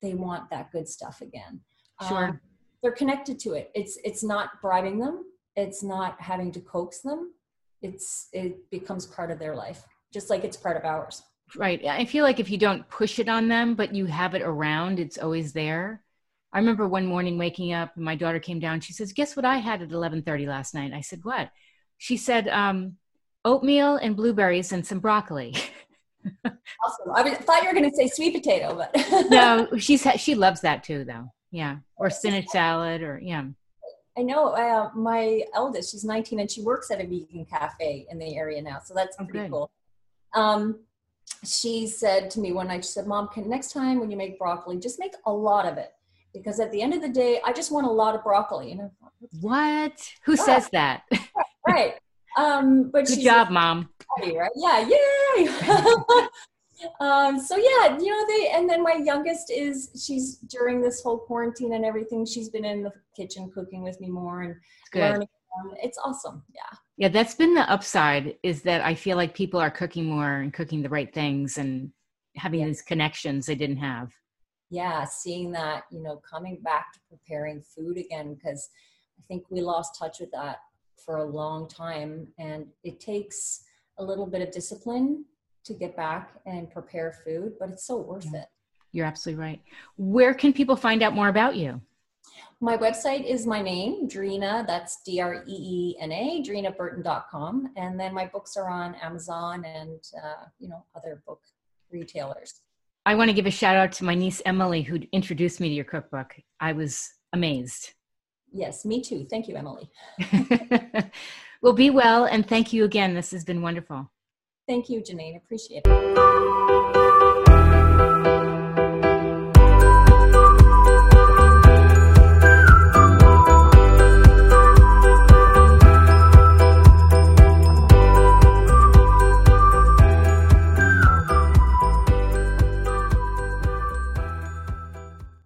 they 0.02 0.14
want 0.14 0.48
that 0.50 0.70
good 0.70 0.88
stuff 0.88 1.20
again 1.20 1.60
sure 2.08 2.28
um, 2.28 2.40
they're 2.82 2.92
connected 2.92 3.38
to 3.38 3.52
it 3.52 3.70
it's 3.74 3.98
it's 4.04 4.22
not 4.22 4.50
bribing 4.62 4.98
them 4.98 5.24
it's 5.56 5.82
not 5.82 6.20
having 6.20 6.52
to 6.52 6.60
coax 6.60 7.00
them 7.00 7.32
it's 7.82 8.28
it 8.32 8.70
becomes 8.70 9.06
part 9.06 9.30
of 9.30 9.38
their 9.38 9.54
life 9.54 9.84
just 10.12 10.30
like 10.30 10.44
it's 10.44 10.56
part 10.56 10.76
of 10.76 10.84
ours 10.84 11.22
right 11.56 11.84
i 11.86 12.04
feel 12.04 12.24
like 12.24 12.40
if 12.40 12.50
you 12.50 12.58
don't 12.58 12.88
push 12.88 13.18
it 13.18 13.28
on 13.28 13.48
them 13.48 13.74
but 13.74 13.94
you 13.94 14.06
have 14.06 14.34
it 14.34 14.42
around 14.42 14.98
it's 14.98 15.18
always 15.18 15.52
there 15.52 16.02
i 16.52 16.58
remember 16.58 16.88
one 16.88 17.06
morning 17.06 17.38
waking 17.38 17.72
up 17.72 17.92
and 17.96 18.04
my 18.04 18.14
daughter 18.14 18.40
came 18.40 18.58
down 18.58 18.80
she 18.80 18.92
says 18.92 19.12
guess 19.12 19.36
what 19.36 19.44
i 19.44 19.56
had 19.56 19.82
at 19.82 19.90
11.30 19.90 20.46
last 20.46 20.74
night 20.74 20.92
i 20.92 21.00
said 21.00 21.20
what 21.22 21.50
she 21.98 22.16
said 22.16 22.48
um, 22.48 22.96
oatmeal 23.46 23.96
and 23.96 24.16
blueberries 24.16 24.72
and 24.72 24.86
some 24.86 24.98
broccoli. 24.98 25.54
awesome. 26.44 27.12
I 27.14 27.34
thought 27.34 27.62
you 27.62 27.68
were 27.68 27.74
going 27.74 27.90
to 27.90 27.96
say 27.96 28.08
sweet 28.08 28.34
potato, 28.34 28.74
but 28.76 29.30
no, 29.30 29.68
she's 29.78 30.06
she 30.16 30.34
loves 30.34 30.60
that 30.62 30.84
too, 30.84 31.04
though. 31.04 31.32
Yeah, 31.50 31.76
or 31.96 32.10
spinach 32.10 32.48
salad, 32.48 33.02
or 33.02 33.20
yeah. 33.22 33.44
I 34.18 34.22
know 34.22 34.48
uh, 34.48 34.90
my 34.94 35.42
eldest, 35.54 35.92
she's 35.92 36.04
19 36.04 36.40
and 36.40 36.50
she 36.50 36.62
works 36.62 36.90
at 36.90 37.00
a 37.00 37.04
vegan 37.04 37.44
cafe 37.44 38.06
in 38.10 38.18
the 38.18 38.36
area 38.36 38.62
now. 38.62 38.80
So 38.84 38.94
that's 38.94 39.16
oh, 39.20 39.26
pretty 39.26 39.48
cool. 39.50 39.70
Um, 40.34 40.80
she 41.44 41.86
said 41.86 42.30
to 42.30 42.40
me 42.40 42.52
one 42.52 42.68
night, 42.68 42.84
she 42.84 42.92
said, 42.92 43.06
Mom, 43.06 43.28
can 43.28 43.48
next 43.48 43.72
time 43.72 44.00
when 44.00 44.10
you 44.10 44.16
make 44.16 44.38
broccoli, 44.38 44.78
just 44.78 44.98
make 44.98 45.12
a 45.26 45.32
lot 45.32 45.66
of 45.66 45.76
it. 45.76 45.92
Because 46.32 46.60
at 46.60 46.70
the 46.72 46.82
end 46.82 46.94
of 46.94 47.02
the 47.02 47.08
day, 47.08 47.40
I 47.44 47.52
just 47.52 47.72
want 47.72 47.86
a 47.86 47.90
lot 47.90 48.14
of 48.14 48.22
broccoli. 48.22 48.72
And 48.72 48.80
thought, 49.00 49.12
what? 49.40 50.12
Who 50.24 50.34
yeah. 50.36 50.42
says 50.42 50.68
that? 50.70 51.02
right. 51.66 51.94
Um, 52.38 52.90
but 52.90 53.06
good 53.06 53.20
job, 53.20 53.50
mom. 53.50 53.88
Right? 54.20 54.50
Yeah, 54.54 54.86
yay! 54.86 55.48
um, 57.00 57.38
so 57.38 57.56
yeah, 57.56 57.98
you 57.98 58.10
know 58.10 58.26
they, 58.28 58.50
and 58.50 58.68
then 58.68 58.82
my 58.82 59.00
youngest 59.02 59.50
is 59.50 59.90
she's 60.06 60.36
during 60.36 60.80
this 60.80 61.02
whole 61.02 61.18
quarantine 61.18 61.74
and 61.74 61.84
everything. 61.84 62.26
She's 62.26 62.48
been 62.48 62.64
in 62.64 62.82
the 62.82 62.92
kitchen 63.16 63.50
cooking 63.54 63.82
with 63.82 64.00
me 64.00 64.08
more 64.08 64.42
and 64.42 64.54
good. 64.92 65.00
learning. 65.00 65.28
It's 65.82 65.98
awesome. 66.04 66.42
Yeah. 66.54 66.78
Yeah, 66.98 67.08
that's 67.08 67.34
been 67.34 67.54
the 67.54 67.70
upside 67.70 68.36
is 68.42 68.62
that 68.62 68.82
I 68.82 68.94
feel 68.94 69.16
like 69.16 69.34
people 69.34 69.60
are 69.60 69.70
cooking 69.70 70.06
more 70.06 70.36
and 70.36 70.52
cooking 70.52 70.82
the 70.82 70.88
right 70.88 71.12
things 71.12 71.58
and 71.58 71.90
having 72.36 72.60
yeah. 72.60 72.66
these 72.66 72.82
connections 72.82 73.46
they 73.46 73.54
didn't 73.54 73.78
have. 73.78 74.10
Yeah, 74.70 75.04
seeing 75.04 75.52
that, 75.52 75.84
you 75.90 76.02
know, 76.02 76.20
coming 76.28 76.58
back 76.62 76.92
to 76.92 77.00
preparing 77.08 77.62
food 77.62 77.96
again 77.96 78.34
because 78.34 78.68
I 79.18 79.22
think 79.28 79.44
we 79.50 79.60
lost 79.60 79.98
touch 79.98 80.20
with 80.20 80.30
that 80.32 80.58
for 81.04 81.18
a 81.18 81.24
long 81.24 81.68
time 81.68 82.28
and 82.38 82.66
it 82.82 82.98
takes 82.98 83.62
a 83.98 84.04
little 84.04 84.26
bit 84.26 84.42
of 84.42 84.50
discipline 84.50 85.24
to 85.66 85.74
get 85.74 85.96
back 85.96 86.30
and 86.46 86.70
prepare 86.70 87.12
food 87.24 87.52
but 87.58 87.68
it's 87.70 87.86
so 87.86 87.96
worth 87.96 88.26
yeah. 88.32 88.40
it 88.40 88.46
you're 88.92 89.06
absolutely 89.06 89.42
right 89.42 89.60
where 89.96 90.34
can 90.34 90.52
people 90.52 90.76
find 90.76 91.02
out 91.02 91.14
more 91.14 91.28
about 91.28 91.56
you 91.56 91.80
my 92.60 92.76
website 92.76 93.24
is 93.24 93.46
my 93.46 93.60
name 93.60 94.08
dreena 94.08 94.66
that's 94.66 95.02
d-r-e-e-n-a 95.04 96.42
dreenaburton.com 96.46 97.72
and 97.76 97.98
then 97.98 98.14
my 98.14 98.26
books 98.26 98.56
are 98.56 98.68
on 98.68 98.94
amazon 98.96 99.64
and 99.64 100.00
uh, 100.22 100.44
you 100.58 100.68
know 100.68 100.84
other 100.94 101.22
book 101.26 101.40
retailers 101.90 102.62
i 103.04 103.14
want 103.14 103.28
to 103.28 103.34
give 103.34 103.46
a 103.46 103.50
shout 103.50 103.76
out 103.76 103.92
to 103.92 104.04
my 104.04 104.14
niece 104.14 104.40
emily 104.46 104.82
who 104.82 104.98
introduced 105.12 105.60
me 105.60 105.68
to 105.68 105.74
your 105.74 105.84
cookbook 105.84 106.34
i 106.60 106.72
was 106.72 107.10
amazed 107.32 107.92
Yes, 108.56 108.84
me 108.84 109.02
too. 109.02 109.26
Thank 109.28 109.48
you, 109.48 109.56
Emily. 109.56 109.90
well, 111.62 111.72
be 111.72 111.90
well, 111.90 112.24
and 112.24 112.46
thank 112.46 112.72
you 112.72 112.84
again. 112.84 113.14
This 113.14 113.30
has 113.32 113.44
been 113.44 113.60
wonderful. 113.60 114.10
Thank 114.66 114.90
you, 114.90 115.00
Janine. 115.00 115.36
Appreciate 115.36 115.82
it. 115.86 117.05